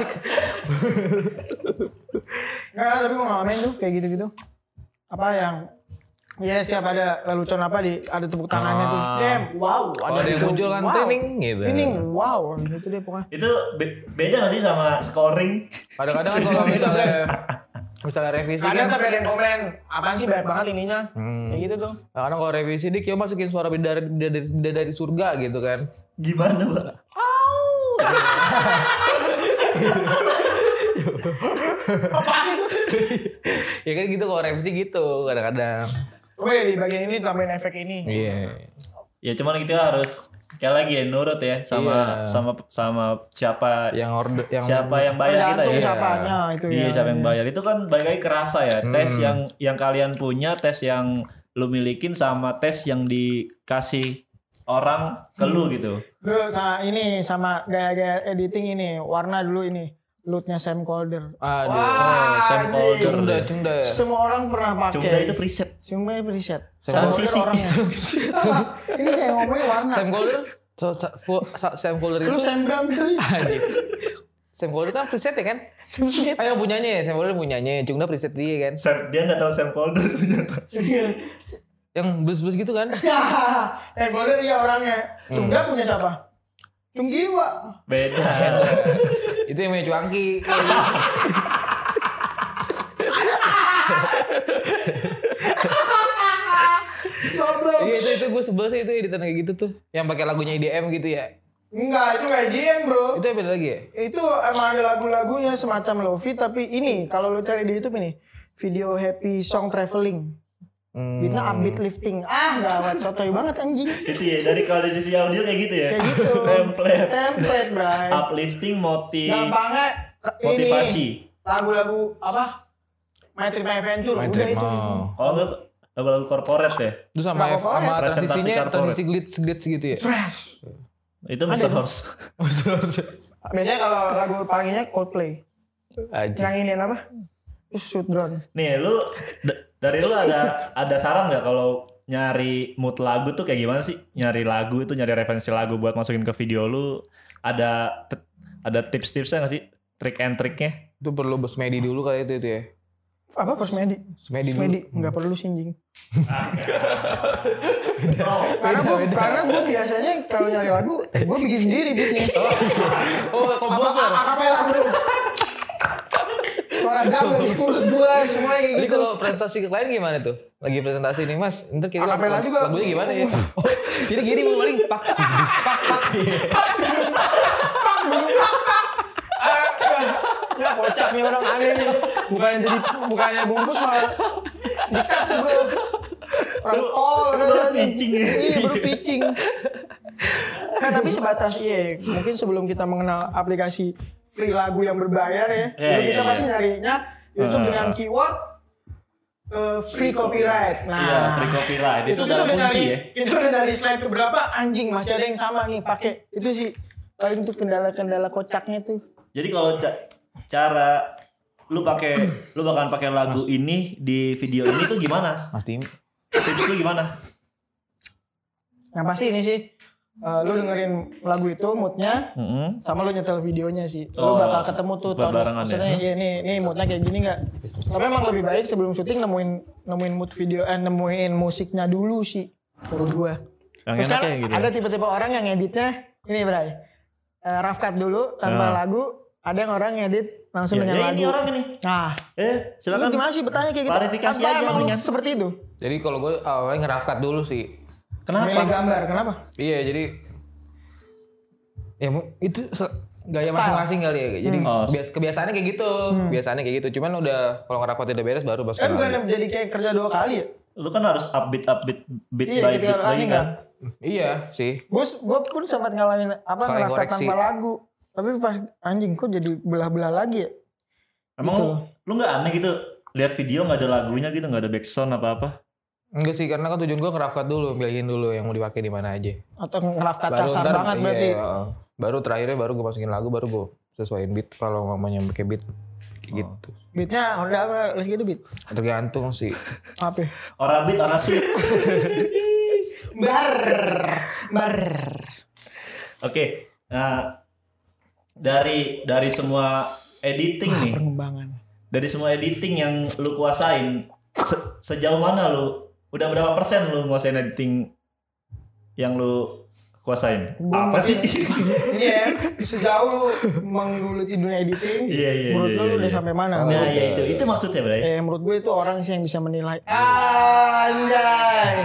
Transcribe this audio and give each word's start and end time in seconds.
Enggak, 2.71 2.95
tapi 3.03 3.13
gua 3.19 3.25
ngalamin 3.27 3.57
tuh 3.59 3.73
kayak 3.75 3.91
gitu-gitu. 3.99 4.27
Apa 5.11 5.27
yang 5.35 5.55
Ya 6.37 6.59
setiap 6.59 6.83
ada 6.83 7.23
lelucon 7.25 7.57
apa 7.57 7.79
di 7.79 8.03
ada 8.03 8.25
tepuk 8.25 8.43
tangannya 8.45 8.75
Ah. 8.77 8.91
terus 8.91 9.07
dem 9.17 9.41
wow 9.55 9.87
Kalau 9.89 10.11
ada 10.13 10.21
yang 10.21 10.35
gitu. 10.35 10.45
muncul 10.45 10.67
kan 10.67 10.81
wow. 10.81 10.91
training 10.93 11.23
gitu. 11.39 11.63
Ini 11.63 11.83
wow 12.05 12.39
gitu 12.59 12.85
deh 12.85 12.99
pokoknya. 12.99 13.25
Itu 13.29 13.49
be- 13.73 14.03
beda 14.09 14.35
gak 14.37 14.51
sih 14.51 14.59
sama 14.59 14.87
scoring? 14.99 15.51
Kadang-kadang 15.93 16.31
kan 16.33 16.41
kalau 16.43 16.63
misalnya 16.65 17.09
misalnya 18.01 18.31
revisi 18.33 18.61
Kadang 18.61 18.77
kan. 18.81 18.91
sampai 18.91 19.07
ada 19.07 19.17
yang 19.17 19.27
komen, 19.27 19.59
apaan 19.87 20.15
sih 20.15 20.27
banyak 20.27 20.45
banget 20.45 20.65
ininya. 20.69 20.99
Hmm. 21.11 21.47
Kayak 21.49 21.61
gitu 21.61 21.75
tuh. 21.79 21.93
Kadang 22.11 22.37
kalau 22.37 22.51
revisi 22.51 22.85
dik 22.89 23.05
ya 23.05 23.15
masukin 23.15 23.47
suara 23.47 23.67
beda 23.67 23.87
dari, 23.93 24.01
beda 24.05 24.27
dari, 24.29 24.47
beda 24.51 24.71
dari 24.73 24.91
surga 24.91 25.27
gitu 25.39 25.59
kan. 25.59 25.79
Gimana, 26.15 26.63
Pak? 26.65 26.85
Apaan 32.11 32.45
itu? 32.51 32.65
ya 33.87 33.93
kan 33.93 34.05
gitu 34.07 34.23
kalau 34.23 34.41
revisi 34.41 34.69
gitu 34.73 35.05
kadang-kadang. 35.25 35.87
Ya 36.37 36.63
di 36.63 36.75
bagian 36.75 37.07
ini 37.07 37.17
tambahin 37.19 37.51
efek 37.51 37.73
ini. 37.77 38.03
Iya. 38.03 38.35
Ya 39.19 39.33
cuman 39.33 39.59
kita 39.59 39.91
harus 39.91 40.27
Kayak 40.55 40.71
lagi 40.73 40.93
ya 40.95 41.03
nurut 41.03 41.35
ya 41.37 41.67
sama 41.67 42.23
Iya. 42.23 42.31
sama 42.31 42.51
sama 42.69 43.05
siapa 43.29 43.91
Yang 43.91 44.11
order 44.13 44.45
yang 44.47 44.63
siapa 44.63 44.95
yang 45.03 45.15
bayar 45.19 45.39
kita 45.51 45.63
ya. 45.67 45.79
siapanya 45.83 46.37
itu 46.55 46.65
Iya 46.69 46.79
ya. 46.79 46.91
siapa 46.95 47.09
yang 47.11 47.23
bayar 47.25 47.45
itu 47.45 47.59
kan 47.59 47.77
balik 47.85 48.05
lagi 48.07 48.21
kerasa 48.23 48.59
ya 48.63 48.77
tes 48.79 49.11
Hmm. 49.11 49.21
yang 49.21 49.37
yang 49.59 49.75
kalian 49.75 50.11
punya 50.15 50.55
tes 50.55 50.79
yang 50.79 51.27
lu 51.51 51.67
milikin 51.67 52.15
sama 52.15 52.55
tes 52.55 52.87
yang 52.87 53.03
dikasih 53.03 54.23
orang 54.63 55.27
ke 55.33 55.43
lu 55.43 55.67
gitu 55.67 55.99
Bro, 56.19 56.47
sama 56.47 56.79
ini 56.81 57.19
sama 57.19 57.61
gaya-gaya 57.65 58.23
editing 58.25 58.71
ini, 58.71 58.97
warna 58.97 59.39
dulu 59.39 59.61
ini. 59.61 59.91
Lootnya 60.25 60.57
Sam 60.57 60.81
Calder. 60.81 61.37
Aduh. 61.37 61.77
Oh, 61.77 62.37
Sam. 62.49 62.73
Calder. 62.73 63.13
Cunda, 63.13 63.35
cunda. 63.45 63.75
Semua 63.85 64.19
orang 64.25 64.49
pernah 64.49 64.89
pakai. 64.89 64.97
Cuma 64.97 65.17
itu 65.21 65.33
preset 65.37 65.69
Cuma 65.85 66.11
preset. 66.25 66.61
Sam 66.81 67.13
Calder 67.13 67.29
orangnya. 67.45 67.69
Ini 69.05 69.11
saya 69.13 69.29
ngomongin 69.37 69.65
warna. 69.69 69.93
Sam 69.93 70.07
Calder 70.09 70.41
Sam 71.77 71.95
Calder 72.01 72.19
itu 72.25 72.29
Terus 72.33 72.41
Sam 72.41 72.59
Bram. 72.65 72.85
Anjing. 73.21 73.61
Sam 74.49 74.69
Calder 74.73 74.91
kan 74.97 75.05
preset 75.05 75.35
ya 75.37 75.45
kan? 75.45 75.57
Sam 75.85 76.09
yang 76.41 76.57
punyanya 76.57 76.89
ya, 76.89 77.01
Sam 77.05 77.15
Calder 77.21 77.37
punyanya. 77.37 77.85
Cunda 77.85 78.09
preset 78.09 78.33
dia 78.33 78.55
kan. 78.65 78.73
Sam, 78.81 79.13
dia 79.13 79.29
nggak 79.29 79.37
tahu 79.37 79.51
Sam 79.53 79.69
Calder 79.77 80.05
ternyata 80.09 80.57
Yang 81.95 82.07
bus-bus 82.25 82.57
gitu 82.57 82.73
kan? 82.73 82.89
Ya, 83.05 83.21
Sam 83.93 84.09
Calder 84.09 84.41
iya 84.41 84.57
orangnya. 84.57 84.97
Cungga 85.29 85.69
punya 85.69 85.85
siapa? 85.85 86.33
Cunggiwa. 86.95 87.75
beda 87.85 88.23
itu 89.47 89.59
yang 89.59 89.71
punya 89.73 89.85
cuangki. 89.85 90.27
Iya 97.85 97.97
itu 98.01 98.09
itu 98.17 98.25
gue 98.33 98.43
sebel 98.43 98.65
sih 98.73 98.79
itu 98.81 98.91
editan 98.91 99.21
kayak 99.21 99.35
gitu 99.45 99.51
tuh. 99.53 99.71
Yang 99.93 100.05
pakai 100.09 100.25
lagunya 100.25 100.53
IDM 100.57 100.89
gitu 100.89 101.07
ya. 101.13 101.37
Enggak, 101.75 102.09
itu 102.21 102.25
kayak 102.31 102.47
GM 102.55 102.79
bro. 102.87 103.07
Itu 103.19 103.27
beda 103.35 103.49
lagi 103.51 103.67
ya? 103.67 103.79
Itu 104.07 104.23
emang 104.23 104.67
ada 104.73 104.81
lagu-lagunya 104.95 105.53
semacam 105.59 105.95
lofi 106.07 106.31
tapi 106.33 106.63
ini 106.71 107.11
kalau 107.11 107.35
lu 107.35 107.43
cari 107.43 107.67
di 107.67 107.75
YouTube 107.75 107.99
ini 107.99 108.15
video 108.55 108.95
happy 108.95 109.43
song 109.43 109.67
traveling. 109.67 110.44
Hmm. 110.95 111.19
Beatnya 111.19 111.43
upbeat 111.45 111.75
lifting. 111.77 112.23
Ah, 112.23 112.55
gawat 112.57 112.95
sotoy 112.97 113.27
banget 113.27 113.59
anjing. 113.59 113.83
itu 113.83 114.21
ya 114.23 114.37
dari 114.41 114.63
kalau 114.63 114.79
dari 114.79 114.95
sisi 114.95 115.11
audio 115.11 115.43
kayak 115.43 115.59
gitu 115.59 115.75
ya 115.75 115.89
Kayak 115.91 116.07
gitu. 116.07 116.31
template 116.41 117.09
Template, 117.11 117.69
bray. 117.69 118.07
uplifting 118.09 118.75
motiv 118.77 119.27
Gampangnya 119.27 119.87
ini 120.23 120.45
motivasi 120.47 121.05
lagu-lagu 121.43 121.99
apa? 122.17 122.63
My 123.35 123.51
Trip 123.51 123.61
My 123.61 123.77
Adventure. 123.77 124.15
My 124.15 124.31
Udah 124.31 124.47
itu. 124.47 124.63
oh. 124.63 125.11
kalau 125.13 125.31
enggak 125.35 125.49
lagu-lagu 125.91 126.25
corporate 126.25 126.77
ya 126.79 126.91
Itu 127.11 127.21
sama 127.21 127.43
apa-apa, 127.45 127.67
sama 127.67 127.91
transisinya 128.01 128.55
transisi 128.65 129.03
glitch 129.03 129.33
glitch 129.37 129.63
gitu 129.69 129.85
ya. 129.85 129.97
Fresh. 129.99 130.63
itu 131.25 131.43
Mr. 131.43 131.67
Ada. 131.67 131.75
Horse 131.75 131.99
Biasanya 133.45 133.77
kalau 133.77 134.01
lagu 134.15 134.35
palingnya 134.47 134.87
Coldplay. 134.89 135.43
Aja. 136.09 136.39
Yang 136.39 136.55
ini 136.61 136.71
apa? 136.73 136.97
Shoot 137.71 138.07
drone. 138.07 138.47
nih 138.55 138.79
lu 138.79 139.03
dari 139.85 140.01
lu 140.01 140.09
ada 140.09 140.73
ada 140.73 140.95
saran 140.97 141.29
nggak 141.29 141.45
kalau 141.45 141.85
nyari 142.09 142.73
mood 142.81 142.97
lagu 143.01 143.33
tuh 143.37 143.45
kayak 143.45 143.61
gimana 143.61 143.81
sih 143.85 143.97
nyari 144.17 144.41
lagu 144.41 144.81
itu 144.81 144.97
nyari 144.97 145.13
referensi 145.13 145.49
lagu 145.53 145.77
buat 145.77 145.93
masukin 145.93 146.25
ke 146.25 146.33
video 146.33 146.65
lu 146.65 147.05
ada 147.45 148.05
ada 148.65 148.79
tips-tipsnya 148.89 149.45
nggak 149.45 149.53
sih 149.53 149.61
trik 150.01 150.17
and 150.21 150.37
triknya 150.41 150.93
Itu 150.97 151.13
perlu 151.13 151.37
bersemedi 151.37 151.77
dulu 151.83 152.01
kali 152.01 152.25
itu 152.25 152.33
itu 152.41 152.49
ya. 152.49 152.61
Apa 153.35 153.59
Persmedi? 153.59 153.99
Semedi 154.15 154.55
dulu. 154.55 154.63
Persmedi 154.63 154.79
nggak 154.95 155.13
perlu 155.13 155.35
sinjing. 155.35 155.75
karena 158.63 158.79
gue 158.79 158.97
karena 159.11 159.39
gue 159.43 159.61
biasanya 159.75 160.11
kalau 160.31 160.47
nyari 160.47 160.71
lagu 160.71 161.03
gue 161.03 161.37
bikin 161.43 161.59
sendiri 161.67 161.91
beatnya. 161.91 162.31
Oh, 163.35 163.59
komposer. 163.59 164.07
Apa 164.07 164.39
akapela 164.39 164.59
bro. 164.71 164.83
Suara 166.85 167.01
drum 167.03 167.29
dari 167.33 167.53
mulut 167.57 167.85
gue 167.89 168.13
semuanya 168.29 168.59
kayak 168.61 168.75
Jadi 168.77 168.85
gitu. 168.85 168.93
kalau 168.93 169.09
presentasi 169.17 169.57
ke 169.57 169.67
klien 169.67 169.89
gimana 169.89 170.17
tuh? 170.21 170.35
Lagi 170.61 170.77
presentasi 170.79 171.21
nih 171.25 171.37
mas, 171.37 171.55
ntar 171.73 171.89
kira 171.89 172.05
Akapela 172.05 172.37
juga. 172.45 172.59
lagunya 172.69 172.87
gimana 172.93 173.11
ya? 173.11 173.25
Oh, 173.57 173.65
jadi 174.09 174.21
gini 174.21 174.41
mau 174.45 174.55
paling 174.61 174.77
pak 174.85 175.01
pak 175.65 175.79
pak. 175.89 176.01
Ya 180.55 180.69
kocak 180.71 181.09
nih 181.11 181.23
orang 181.25 181.43
aneh 181.43 181.71
nih. 181.75 181.89
Bukannya 182.31 182.57
jadi 182.63 182.77
bukannya 183.11 183.41
bungkus 183.43 183.77
malah 183.83 184.11
dikat 184.87 185.23
tuh 185.27 185.37
bro. 185.43 185.61
Orang 186.65 186.79
tol 186.95 187.19
kan 187.35 187.47
jadi. 187.75 187.79
pitching 187.91 188.11
ya. 188.15 188.25
Iya 188.25 188.57
baru 188.63 188.75
pitching. 188.79 189.21
Nah 190.79 190.89
tapi 190.95 191.09
sebatas 191.11 191.53
iya. 191.59 191.99
Mungkin 191.99 192.33
sebelum 192.39 192.63
kita 192.65 192.87
mengenal 192.87 193.29
aplikasi 193.35 193.93
free 194.35 194.51
lagu 194.51 194.83
yang 194.83 194.99
berbayar 194.99 195.47
ya. 195.47 195.67
Iya, 195.71 195.89
dulu 195.89 195.95
iya, 195.95 195.99
kita 196.03 196.19
iya. 196.19 196.27
pasti 196.27 196.43
nyarinya 196.45 196.93
YouTube 197.31 197.55
Ah. 197.57 197.65
dengan 197.65 197.87
keyword 197.91 198.35
eh, 199.47 199.79
free 199.87 200.11
copyright. 200.11 200.79
Nah, 200.85 200.99
iya 200.99 201.19
free 201.33 201.51
copyright 201.51 202.03
itu, 202.05 202.11
itu, 202.11 202.21
kita 202.21 202.33
udah 202.35 202.45
kunci 202.45 202.59
dari, 202.59 202.83
ya 202.83 202.97
itu 203.15 203.31
udah 203.31 203.51
dari 203.53 203.73
slide 203.73 204.01
keberapa 204.01 204.39
anjing 204.53 204.87
masih 204.89 205.13
ada 205.13 205.25
yang 205.25 205.37
sama 205.37 205.63
nih 205.65 205.79
pakai 205.79 206.11
itu 206.29 206.49
sih 206.51 206.69
paling 207.15 207.41
tuh 207.41 207.55
kendala-kendala 207.55 208.27
kocaknya 208.27 208.81
tuh 208.81 208.99
jadi 209.31 209.47
kalau 209.47 209.77
ca- 209.77 210.11
cara 210.45 211.15
lu 211.65 211.81
pakai 211.81 212.13
lu 212.51 212.61
bakalan 212.61 212.89
pakai 212.89 213.09
lagu 213.09 213.45
ini 213.45 213.95
di 213.95 214.35
video 214.35 214.65
ini 214.65 214.83
tuh 214.83 214.97
gimana 214.97 215.47
Mas 215.49 215.63
Tim. 215.63 215.79
tips 216.27 216.67
lu 216.67 216.75
gimana 216.75 217.17
yang 218.91 219.05
pasti 219.05 219.29
ini 219.29 219.41
sih 219.41 219.59
eh, 220.17 220.39
lu 220.41 220.51
dengerin 220.53 220.91
lagu 221.21 221.47
itu 221.47 221.69
moodnya 221.71 222.31
Mm-mm. 222.33 222.79
sama 222.79 223.01
lu 223.01 223.11
nyetel 223.11 223.39
videonya 223.39 223.85
sih 223.85 224.07
Oh, 224.13 224.33
lu 224.33 224.41
bakal 224.41 224.61
ketemu 224.65 224.93
tuh 224.97 225.11
barengan 225.13 225.43
ya? 225.45 225.53
maksudnya 225.61 225.89
iya 225.93 226.11
nih 226.13 226.33
nih 226.41 226.57
moodnya 226.59 226.85
kayak 226.85 227.01
gini 227.01 227.17
nggak 227.21 227.39
tapi 227.87 228.03
emang 228.03 228.23
lebih 228.25 228.43
baik 228.43 228.63
sebelum 228.63 228.91
syuting 228.91 229.19
nemuin 229.19 229.49
nemuin 229.83 230.13
mood 230.13 230.31
video 230.31 230.63
eh 230.63 230.77
nemuin 230.77 231.31
musiknya 231.31 231.85
dulu 231.85 232.21
sih 232.21 232.47
menurut 232.85 233.11
gua 233.11 233.33
yang 233.83 233.95
Terus 233.97 234.09
kan 234.09 234.21
gitu 234.35 234.49
ada 234.51 234.67
tipe-tipe 234.67 235.05
orang 235.05 235.31
yang 235.31 235.45
editnya 235.47 235.87
ini 236.23 236.41
Bray. 236.41 236.73
Eh, 237.39 237.59
rough 237.61 237.77
cut 237.77 237.93
dulu 237.93 238.33
tanpa 238.35 238.65
Ah. 238.65 238.81
lagu, 238.81 239.05
ada 239.39 239.53
yang 239.55 239.69
orang 239.69 239.93
ngedit 239.95 240.49
langsung 240.49 240.81
ya, 240.81 240.81
dengan 240.81 240.95
ya 240.95 241.01
lagu. 241.03 241.13
ini 241.13 241.23
orang 241.23 241.45
ini 241.45 241.61
Nah, 241.79 242.09
eh 242.33 242.55
lu 242.73 242.81
silakan 242.81 243.07
gimana 243.11 243.29
sih 243.29 243.43
bertanya 243.45 243.69
kayak 243.69 243.85
gitu? 243.85 243.93
klarifikasi 243.93 244.39
Apa 244.39 244.49
aja 244.49 244.63
emang 244.65 244.75
lu 244.81 244.97
seperti 244.97 245.29
itu? 245.31 245.47
Jadi 245.77 245.95
kalau 246.01 246.17
gue 246.17 246.33
awalnya 246.41 246.79
ngerafkat 246.81 247.17
dulu 247.19 247.45
sih. 247.45 247.84
Kenapa 248.25 248.45
Milih 248.47 248.67
gambar, 248.67 249.01
kenapa? 249.05 249.31
Iya 249.55 249.77
jadi 249.83 250.03
ya 251.95 252.09
itu 252.39 252.59
gaya 253.25 253.49
masing-masing 253.49 253.99
kali 254.01 254.19
ya. 254.19 254.29
Jadi 254.43 254.57
Hmm. 254.59 254.67
Oh, 254.67 254.83
bias- 254.85 255.09
kebiasaannya 255.09 255.53
kayak 255.53 255.67
gitu, 255.71 255.91
kebiasaannya 256.27 256.61
kayak 256.61 256.75
gitu. 256.79 256.99
Cuman 256.99 257.17
udah 257.17 257.39
kalau 257.63 257.79
ngerafkat 257.81 258.05
udah 258.11 258.25
beres 258.25 258.43
baru 258.43 258.61
pas 258.63 258.75
Eh 258.75 258.85
bukan 258.87 259.09
jadi 259.25 259.45
kayak 259.47 259.67
kerja 259.71 259.89
dua 259.91 260.09
kali 260.09 260.35
ya? 260.37 260.45
lu 260.75 260.91
kan 260.91 260.99
harus 261.01 261.31
upbeat 261.31 261.63
upbeat 261.63 262.03
beat 262.29 262.49
Iya, 262.51 262.61
by 262.61 262.75
beat 262.75 262.99
lagi 262.99 263.23
kan 263.23 263.29
nggak. 263.31 263.45
Iya 264.01 264.29
sih. 264.51 264.75
Gue 264.83 265.07
gue 265.07 265.39
pun 265.47 265.63
sempat 265.63 265.95
ngalamin 265.95 266.35
apa 266.37 266.63
Saling 266.63 266.75
ngerasa 266.83 266.91
koreksi. 266.91 267.23
tanpa 267.23 267.35
lagu. 267.39 267.73
Tapi 268.11 268.29
pas 268.37 268.55
anjing 268.81 269.11
kok 269.13 269.27
jadi 269.29 269.49
belah-belah 269.57 270.11
lagi 270.13 270.43
ya? 270.43 270.49
emang 271.35 271.55
Gitu 271.55 271.65
lu 272.05 272.11
nggak 272.13 272.31
aneh 272.33 272.51
gitu 272.53 272.71
lihat 273.11 273.31
video 273.33 273.63
nggak 273.63 273.75
ada 273.77 273.87
lagunya 273.89 274.29
gitu 274.29 274.45
nggak 274.45 274.61
ada 274.61 274.69
backsound 274.69 275.11
apa 275.11 275.27
apa 275.31 275.47
Enggak 276.15 276.33
sih 276.33 276.47
karena 276.47 276.65
kan 276.65 276.79
tujuan 276.79 276.95
gue 276.95 277.11
ngerafkat 277.11 277.45
dulu, 277.45 277.75
pilihin 277.75 278.07
dulu 278.07 278.31
yang 278.31 278.43
mau 278.43 278.53
dipakai 278.53 278.79
di 278.79 278.87
mana 278.87 279.11
aja. 279.11 279.35
Atau 279.53 279.83
ngeraf 279.83 280.15
kata 280.17 280.37
kasar 280.41 280.63
ntar- 280.63 280.75
banget 280.77 280.95
iya, 280.95 281.03
berarti? 281.03 281.29
heeh. 281.29 281.65
baru 281.95 282.17
terakhirnya 282.19 282.55
baru 282.55 282.71
gue 282.73 282.85
masukin 282.85 283.07
lagu 283.07 283.27
baru 283.27 283.45
gue 283.45 283.65
sesuaiin 283.95 284.27
beat 284.29 284.51
kalau 284.53 284.83
ngomongnya 284.85 285.23
pakai 285.25 285.43
beat 285.45 285.63
kayak 286.17 286.31
Oh. 286.33 286.35
gitu. 286.37 286.69
Beatnya 286.91 287.23
udah 287.37 287.59
apa 287.61 287.77
lagi 287.93 288.09
gitu 288.09 288.23
beat? 288.23 288.41
Tergantung 288.65 289.29
sih. 289.29 289.51
Apa? 289.97 290.17
ya? 290.17 290.27
orang 290.57 290.81
beat 290.85 290.99
orang 290.99 291.15
sweet 291.17 291.43
Bar, 293.15 293.59
bar. 294.49 294.75
oke 296.21 296.43
nah 296.85 297.39
dari 298.33 299.03
dari 299.03 299.29
semua 299.29 299.87
editing 300.19 300.67
nih 300.75 300.93
Pengembangan. 300.93 301.47
dari 301.87 302.07
semua 302.07 302.29
editing 302.31 302.73
yang 302.75 302.93
lu 303.13 303.31
kuasain 303.33 304.11
se- 304.35 304.63
sejauh 304.81 305.15
mana 305.17 305.47
lu 305.47 305.84
udah 306.15 306.27
berapa 306.31 306.51
persen 306.55 306.87
lu 306.95 307.11
nguasain 307.11 307.35
editing 307.35 307.91
yang 308.95 309.19
lu 309.19 309.67
kuasain? 309.99 310.55
Gua 310.61 310.87
apa 310.87 311.01
sih? 311.03 311.17
ini 311.19 312.05
ya 312.13 312.31
sejauh 312.61 313.09
lu 313.09 313.27
menggeluti 313.65 314.37
dunia 314.37 314.61
editing 314.63 315.09
Iya, 315.11 315.31
iya, 315.33 315.49
menurut 315.51 315.71
iya, 315.73 315.81
lu 315.81 315.83
iya, 315.83 315.95
udah 315.99 316.07
iya. 316.07 316.15
sampai 316.15 316.33
mana? 316.37 316.55
Nah 316.63 316.87
ya 316.87 317.03
itu 317.11 317.21
itu 317.35 317.43
maksudnya 317.43 317.81
bray. 317.83 317.99
Eh 318.05 318.21
menurut 318.23 318.41
gue 318.45 318.55
itu 318.63 318.69
orang 318.71 319.01
sih 319.03 319.11
yang 319.17 319.25
bisa 319.25 319.43
menilai. 319.43 319.81
Anjay. 319.83 321.75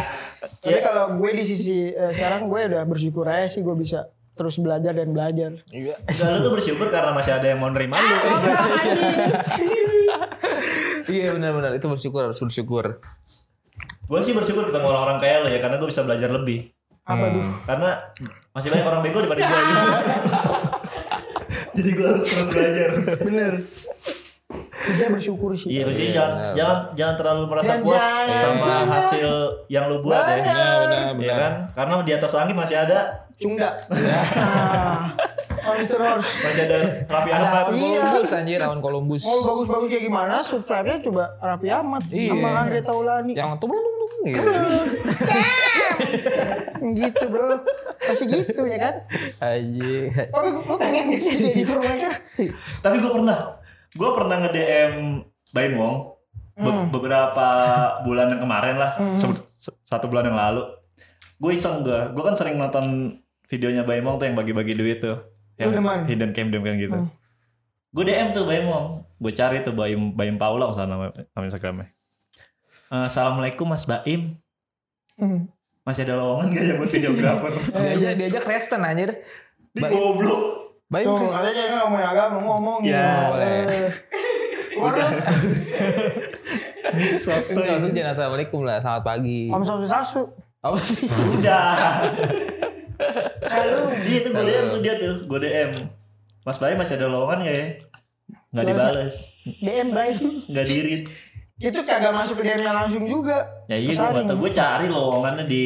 Tapi 0.60 0.76
Ya. 0.76 0.84
kalau 0.84 1.16
gue 1.18 1.30
di 1.34 1.44
sisi 1.44 1.90
eh, 1.90 2.12
sekarang 2.12 2.46
gue 2.46 2.60
udah 2.70 2.84
bersyukur 2.86 3.24
aja 3.26 3.48
sih 3.48 3.64
gue 3.64 3.74
bisa 3.74 4.06
terus 4.36 4.60
belajar 4.60 4.92
dan 4.94 5.10
belajar. 5.10 5.50
Iya. 5.68 5.96
Enggak, 6.04 6.28
lu 6.28 6.38
tuh 6.44 6.52
bersyukur 6.54 6.86
karena 6.88 7.10
masih 7.12 7.32
ada 7.34 7.46
yang 7.50 7.58
mau 7.58 7.72
nerima 7.72 7.98
lu. 7.98 8.14
Iya 11.10 11.34
benar-benar. 11.34 11.74
Itu 11.74 11.90
bersyukur 11.90 12.30
harus 12.30 12.38
bersyukur. 12.38 13.02
Gue 14.10 14.18
sih 14.20 14.32
bersyukur 14.32 14.66
ketemu 14.66 14.84
orang-orang 14.84 15.18
kayak 15.18 15.36
lu 15.40 15.46
ya 15.48 15.58
karena 15.58 15.76
gue 15.76 15.86
bisa 15.86 16.02
belajar 16.02 16.28
lebih 16.28 16.68
Apa 17.00 17.24
tuh? 17.28 17.42
Karena 17.64 17.88
masih 18.50 18.68
banyak 18.68 18.84
orang 18.84 19.00
bego 19.00 19.18
daripada 19.20 19.40
gue. 19.40 19.58
Jadi 21.72 21.88
gue 21.90 22.04
harus 22.04 22.22
terus 22.24 22.46
belajar. 22.48 22.88
Bener. 23.20 23.52
Kita 24.80 25.04
bersyukur 25.08 25.50
sih. 25.54 25.68
Iya, 25.70 25.82
jadi 25.86 26.00
Iya, 26.00 26.10
jangan 26.10 26.30
benar. 26.32 26.52
jangan 26.56 26.76
jangan 26.92 27.14
terlalu 27.14 27.42
merasa 27.46 27.64
Jangan, 27.68 27.82
puas 27.84 28.00
jangan, 28.00 28.34
sama 28.34 28.64
jangan. 28.64 28.86
hasil 28.90 29.30
yang 29.68 29.84
lu 29.86 29.96
buat 30.00 30.18
ya. 30.18 30.36
Benar, 30.36 30.74
benar, 30.80 31.04
Iya 31.16 31.34
kan? 31.36 31.52
Karena 31.72 31.92
di 32.00 32.12
atas 32.12 32.30
langit 32.32 32.54
masih 32.54 32.76
ada 32.78 32.98
Cunda. 33.36 33.68
Nah, 33.88 35.04
oh, 35.62 35.72
Mr. 35.74 35.98
Horse. 35.98 36.30
masih 36.42 36.60
ada 36.66 36.76
Raffi 37.06 37.30
Ada 37.30 37.42
Ahmad. 37.42 37.64
Iya. 37.72 38.00
Columbus 38.02 38.32
anjir, 38.34 38.58
Rawan 38.58 38.80
Columbus. 38.80 39.22
Mau 39.22 39.38
bagus-bagus 39.46 39.88
kayak 39.88 40.04
gimana? 40.04 40.34
Subscribe-nya 40.40 40.96
coba 41.06 41.24
Raffi 41.38 41.68
Ahmad 41.68 42.02
Iya. 42.06 42.30
sama 42.30 42.48
Andre 42.58 42.80
Taulani. 42.82 43.32
Yang 43.32 43.48
tuh 43.56 43.66
belum 43.68 43.84
gitu. 44.22 44.50
gitu 46.92 47.24
bro. 47.26 47.60
Masih 48.00 48.26
gitu 48.26 48.62
ya 48.64 48.78
kan? 48.80 48.94
Anjir. 49.40 50.10
Tapi 50.28 50.48
gue 50.50 50.76
pengen 50.76 51.04
gitu 51.12 51.72
mereka. 51.76 52.10
Tapi 52.80 52.96
gue 52.98 53.12
pernah, 53.12 53.38
gue 53.90 54.10
pernah 54.10 54.36
nge 54.38 54.50
DM 54.50 54.92
Baim 55.50 55.74
Wong 55.76 55.96
be- 56.54 56.68
Hmm. 56.68 56.88
beberapa 56.90 57.46
bulan 58.02 58.30
yang 58.30 58.40
kemarin 58.40 58.76
lah, 58.76 58.92
Hmm. 58.96 59.16
satu 59.82 60.06
bulan 60.06 60.24
yang 60.24 60.36
lalu. 60.36 60.62
Gue 61.36 61.56
iseng 61.56 61.80
gue, 61.80 62.12
gue 62.12 62.22
kan 62.22 62.36
sering 62.36 62.54
nonton 62.54 63.16
videonya 63.46 63.82
Baim 63.82 64.04
Wong 64.04 64.20
tuh 64.20 64.28
yang 64.28 64.36
bagi-bagi 64.36 64.76
duit 64.76 65.00
tuh, 65.00 65.16
yang 65.56 65.72
demen? 65.72 66.04
hidden 66.04 66.30
cam 66.30 66.52
kan 66.52 66.76
gitu. 66.76 66.92
Hmm. 66.94 67.08
Gue 67.90 68.04
DM 68.04 68.30
tuh 68.30 68.44
Baim 68.44 68.68
Wong, 68.68 68.86
gue 69.16 69.32
cari 69.32 69.60
tuh 69.60 69.72
Baim 69.72 70.12
Baim 70.12 70.36
Paula 70.36 70.70
sana 70.70 70.94
nama, 70.94 71.04
nama 71.10 71.44
Instagramnya. 71.44 71.88
Eh, 72.90 73.04
Assalamualaikum 73.06 73.70
Mas 73.70 73.86
Baim, 73.86 74.34
Hmm. 75.14 75.46
masih 75.82 76.02
ada 76.02 76.16
lowongan 76.16 76.50
gak 76.50 76.64
ya 76.64 76.74
buat 76.74 76.90
videografer? 76.90 77.50
Diajak 77.76 78.12
diajak 78.16 78.42
Kristen 78.42 78.82
anjir. 78.82 79.10
Di 79.70 79.78
Baim. 79.78 79.94
goblok. 79.94 80.42
Baim. 80.90 81.06
Tuh, 81.06 81.30
ada 81.30 81.48
kayak 81.48 81.70
ngomongin 81.78 82.08
agama, 82.08 82.36
ngomong 82.40 82.78
Ya, 82.82 83.30
boleh. 83.30 83.94
Udah. 84.80 85.06
Enggak 87.46 87.70
langsung 87.70 87.92
jangan 87.92 88.10
assalamualaikum 88.10 88.60
lah, 88.64 88.82
selamat 88.82 89.04
pagi. 89.04 89.46
Om 89.46 89.62
Sasu 89.62 89.86
Sasu. 89.86 90.22
Apa 90.58 90.76
sih? 90.82 91.06
Udah. 91.06 92.02
Selalu. 93.40 93.80
dia 94.02 94.18
tuh 94.20 94.30
gue 94.30 94.44
DM 94.44 94.66
tuh 94.68 94.80
dia 94.80 94.94
tuh 94.96 95.14
gue 95.24 95.38
DM 95.38 95.70
Mas 96.42 96.58
Bayi 96.58 96.74
masih 96.74 96.98
ada 96.98 97.06
lowongan 97.06 97.40
gak 97.40 97.54
ya 97.54 97.66
nggak 98.50 98.66
dibales 98.66 99.16
DM 99.46 99.88
Bray. 99.88 100.10
nggak 100.44 100.66
dirit 100.66 101.02
Itu 101.60 101.78
kagak 101.82 102.10
masuk 102.10 102.34
ke 102.34 102.44
DM-nya 102.44 102.72
langsung 102.74 103.04
juga. 103.04 103.62
ya 103.66 103.76
iya 103.76 103.84
gue 103.84 103.92
Kesaring. 103.92 104.14
nggak 104.16 104.28
tahu 104.30 104.40
gue 104.40 104.50
cari 104.52 104.86
lowongannya 104.88 105.44
di 105.44 105.64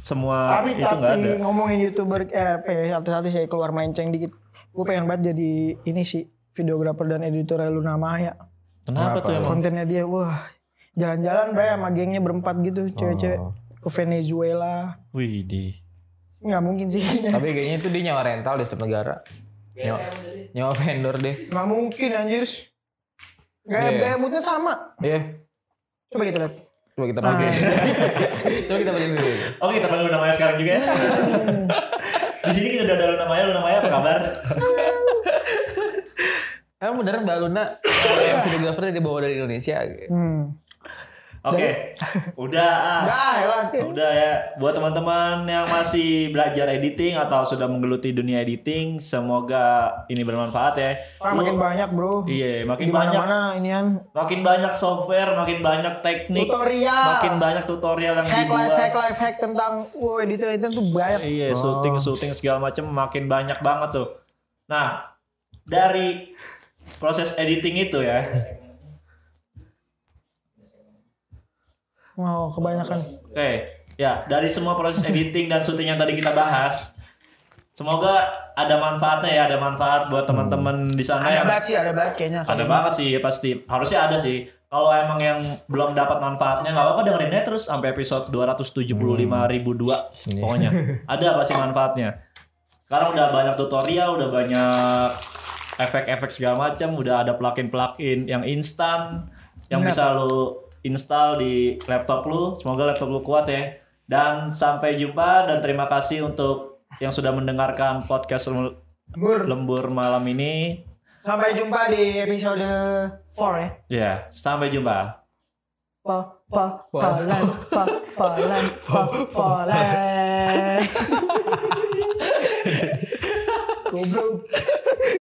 semua 0.00 0.38
tapi 0.50 0.68
itu 0.72 0.80
nggak 0.80 0.96
ada 0.96 1.12
tapi 1.14 1.28
ngomongin 1.38 1.78
youtuber 1.82 2.20
eh 2.24 2.56
apa 2.56 2.68
ya 2.68 2.98
artis-artis 2.98 3.32
ya 3.34 3.44
keluar 3.46 3.70
melenceng 3.70 4.08
dikit 4.08 4.32
gue 4.66 4.84
pengen 4.84 5.04
banget 5.04 5.30
jadi 5.30 5.50
ini 5.84 6.02
sih 6.02 6.24
videografer 6.50 7.06
dan 7.06 7.22
editor 7.22 7.60
Luna 7.64 7.94
Maya 7.94 8.32
kenapa, 8.82 9.14
Kenapa? 9.14 9.18
tuh 9.22 9.32
emang 9.34 9.46
kontennya 9.46 9.84
dia 9.84 10.02
wah 10.02 10.48
jalan-jalan 10.92 11.52
bre 11.52 11.68
sama 11.70 11.88
gengnya 11.90 12.18
berempat 12.18 12.54
gitu 12.60 12.88
cewek-cewek 12.90 13.38
Oh. 13.38 13.52
ke 13.78 13.88
Venezuela 13.90 14.98
wih 15.10 15.40
di 15.42 15.76
nggak 16.40 16.62
mungkin 16.62 16.86
sih 16.88 17.04
Tapi 17.30 17.48
kayaknya 17.50 17.76
itu 17.78 17.88
dia 17.90 18.02
nyawa 18.06 18.22
rental 18.24 18.54
di 18.56 18.64
setiap 18.64 18.82
negara. 18.82 19.20
Nyawa, 19.72 20.00
nyawa 20.50 20.72
vendor 20.74 21.14
deh. 21.16 21.36
nggak 21.46 21.66
mungkin 21.66 22.08
anjir 22.14 22.44
gaya 23.62 23.88
Iya. 23.88 23.98
gaya 23.98 24.14
moodnya 24.16 24.40
sama 24.40 24.72
Iya. 24.98 25.20
coba 26.08 26.24
kita 26.24 26.38
lihat 26.38 26.54
Coba 26.90 27.06
kita 27.06 27.22
pakai. 27.22 27.48
Coba 28.66 28.76
kita 28.78 28.90
pakai 28.90 29.08
dulu. 29.10 29.30
oke 29.56 29.72
kita 29.72 29.86
panggil 29.86 30.04
Luna 30.06 30.18
Maya 30.18 30.32
sekarang 30.34 30.56
juga 30.58 30.70
ya 30.70 30.82
di 32.40 32.52
sini 32.52 32.66
kita 32.70 32.82
udah 32.84 32.94
ada 32.94 33.06
Luna 33.10 33.26
Maya 33.26 33.42
Luna 33.46 33.60
Maya 33.60 33.76
apa 33.78 33.88
kabar 33.90 34.18
Emang 36.78 36.96
beneran 36.98 37.22
Mbak 37.22 37.38
Luna 37.38 37.64
yang 38.26 38.38
videografer 38.42 38.88
dibawa 38.90 39.18
dari 39.20 39.36
Indonesia? 39.36 39.76
hmm. 40.08 40.40
Oke 41.42 41.70
udah 42.44 42.70
ah. 42.70 43.02
Elah. 43.40 43.62
Udah 43.82 44.10
ya, 44.10 44.32
buat 44.56 44.72
teman-teman 44.72 45.44
yang 45.44 45.64
masih 45.64 46.28
belajar 46.30 46.66
editing 46.68 47.14
atau 47.14 47.42
sudah 47.42 47.64
menggeluti 47.64 48.10
dunia 48.10 48.40
editing, 48.40 48.98
semoga 48.98 49.90
ini 50.06 50.20
bermanfaat 50.20 50.74
ya. 50.76 50.90
orang 51.18 51.32
Lu- 51.32 51.40
makin 51.40 51.56
banyak 51.56 51.88
bro 51.90 52.14
Iya, 52.24 52.64
makin 52.64 52.86
di 52.86 52.92
banyak, 52.92 53.20
mana 53.20 53.40
inian 53.54 53.86
makin 54.10 54.40
banyak 54.40 54.72
software, 54.72 55.32
makin 55.34 55.58
banyak 55.60 55.94
teknik, 55.98 56.44
tutorial 56.46 57.04
makin 57.14 57.34
banyak 57.36 57.64
tutorial 57.64 58.14
yang 58.14 58.26
hack 58.26 58.46
life 58.46 58.68
dibuat. 58.68 58.80
hack 58.80 58.94
life 58.96 59.18
hack 59.18 59.36
tentang 59.38 59.72
wow 59.94 60.16
editor 60.18 60.48
editor 60.50 60.70
tuh 60.72 60.86
banyak 60.90 61.20
Iya, 61.22 61.48
syuting 61.52 61.94
syuting 61.96 62.32
segala 62.32 62.58
macam 62.60 62.84
makin 62.86 63.24
banyak 63.26 63.58
banget 63.60 63.88
tuh. 63.94 64.08
Nah, 64.66 65.14
dari 65.62 66.34
proses 66.96 67.32
editing 67.34 67.76
itu 67.80 68.00
ya, 68.00 68.24
wow 72.20 72.52
kebanyakan 72.52 73.00
Oke, 73.32 73.50
ya 73.96 74.26
dari 74.28 74.52
semua 74.52 74.76
proses 74.76 75.00
editing 75.06 75.48
dan 75.48 75.64
syuting 75.64 75.94
yang 75.94 76.00
tadi 76.00 76.18
kita 76.18 76.34
bahas, 76.36 76.92
semoga 77.72 78.28
ada 78.52 78.76
manfaatnya 78.76 79.30
ya, 79.32 79.42
ada 79.48 79.56
manfaat 79.56 80.12
buat 80.12 80.28
teman-teman 80.28 80.90
di 80.92 81.00
sana 81.00 81.30
yang 81.32 81.48
banget 81.48 81.64
sih 81.72 81.76
ada 81.78 81.96
banget 81.96 82.12
kayaknya 82.18 82.40
ada 82.44 82.64
banget 82.68 82.92
sih 82.98 83.08
pasti, 83.22 83.50
harusnya 83.64 84.10
ada 84.10 84.18
sih. 84.20 84.44
Kalau 84.70 84.86
emang 84.94 85.18
yang 85.18 85.38
belum 85.66 85.98
dapat 85.98 86.22
manfaatnya 86.22 86.70
nggak 86.70 86.86
apa-apa 86.86 87.02
dengerin 87.02 87.34
aja 87.34 87.42
terus 87.42 87.66
sampai 87.66 87.90
episode 87.90 88.30
275 88.30 88.86
ribu 89.50 89.70
dua, 89.74 90.06
pokoknya 90.14 90.70
ada 91.14 91.26
pasti 91.42 91.54
manfaatnya. 91.58 92.22
Sekarang 92.86 93.14
udah 93.14 93.26
banyak 93.34 93.54
tutorial, 93.58 94.14
udah 94.14 94.28
banyak 94.30 95.10
efek-efek 95.80 96.30
segala 96.30 96.70
macam, 96.70 96.94
udah 96.94 97.26
ada 97.26 97.34
plugin-plugin 97.34 98.30
yang 98.30 98.46
instan 98.46 99.26
yang 99.70 99.82
Benar. 99.82 99.90
bisa 99.94 100.04
lu 100.14 100.69
install 100.82 101.38
di 101.38 101.54
laptop 101.84 102.24
lu. 102.24 102.54
Semoga 102.56 102.84
laptop 102.86 103.08
lu 103.08 103.20
kuat 103.20 103.46
ya. 103.46 103.76
Dan 104.04 104.50
sampai 104.50 104.94
jumpa 104.94 105.46
dan 105.46 105.60
terima 105.60 105.86
kasih 105.86 106.24
untuk 106.24 106.82
yang 106.98 107.10
sudah 107.10 107.30
mendengarkan 107.30 108.02
podcast 108.04 108.50
Lembur- 108.50 108.76
Bur. 109.10 109.40
lembur 109.46 109.84
malam 109.88 110.22
ini. 110.26 110.82
Sampai 111.20 111.52
jumpa 111.52 111.90
di 111.90 112.16
episode 112.16 112.64
4 113.30 113.58
ya. 113.58 113.68
Ya, 113.86 114.10
sampai 114.28 114.70
jumpa. 114.70 115.20
Pa 116.00 116.18
pa 116.48 116.88
palan 116.88 117.44
pa 117.68 117.84
palan 118.16 118.64
pa 118.80 119.00
palan. 119.28 120.80
Goblok. 123.90 124.46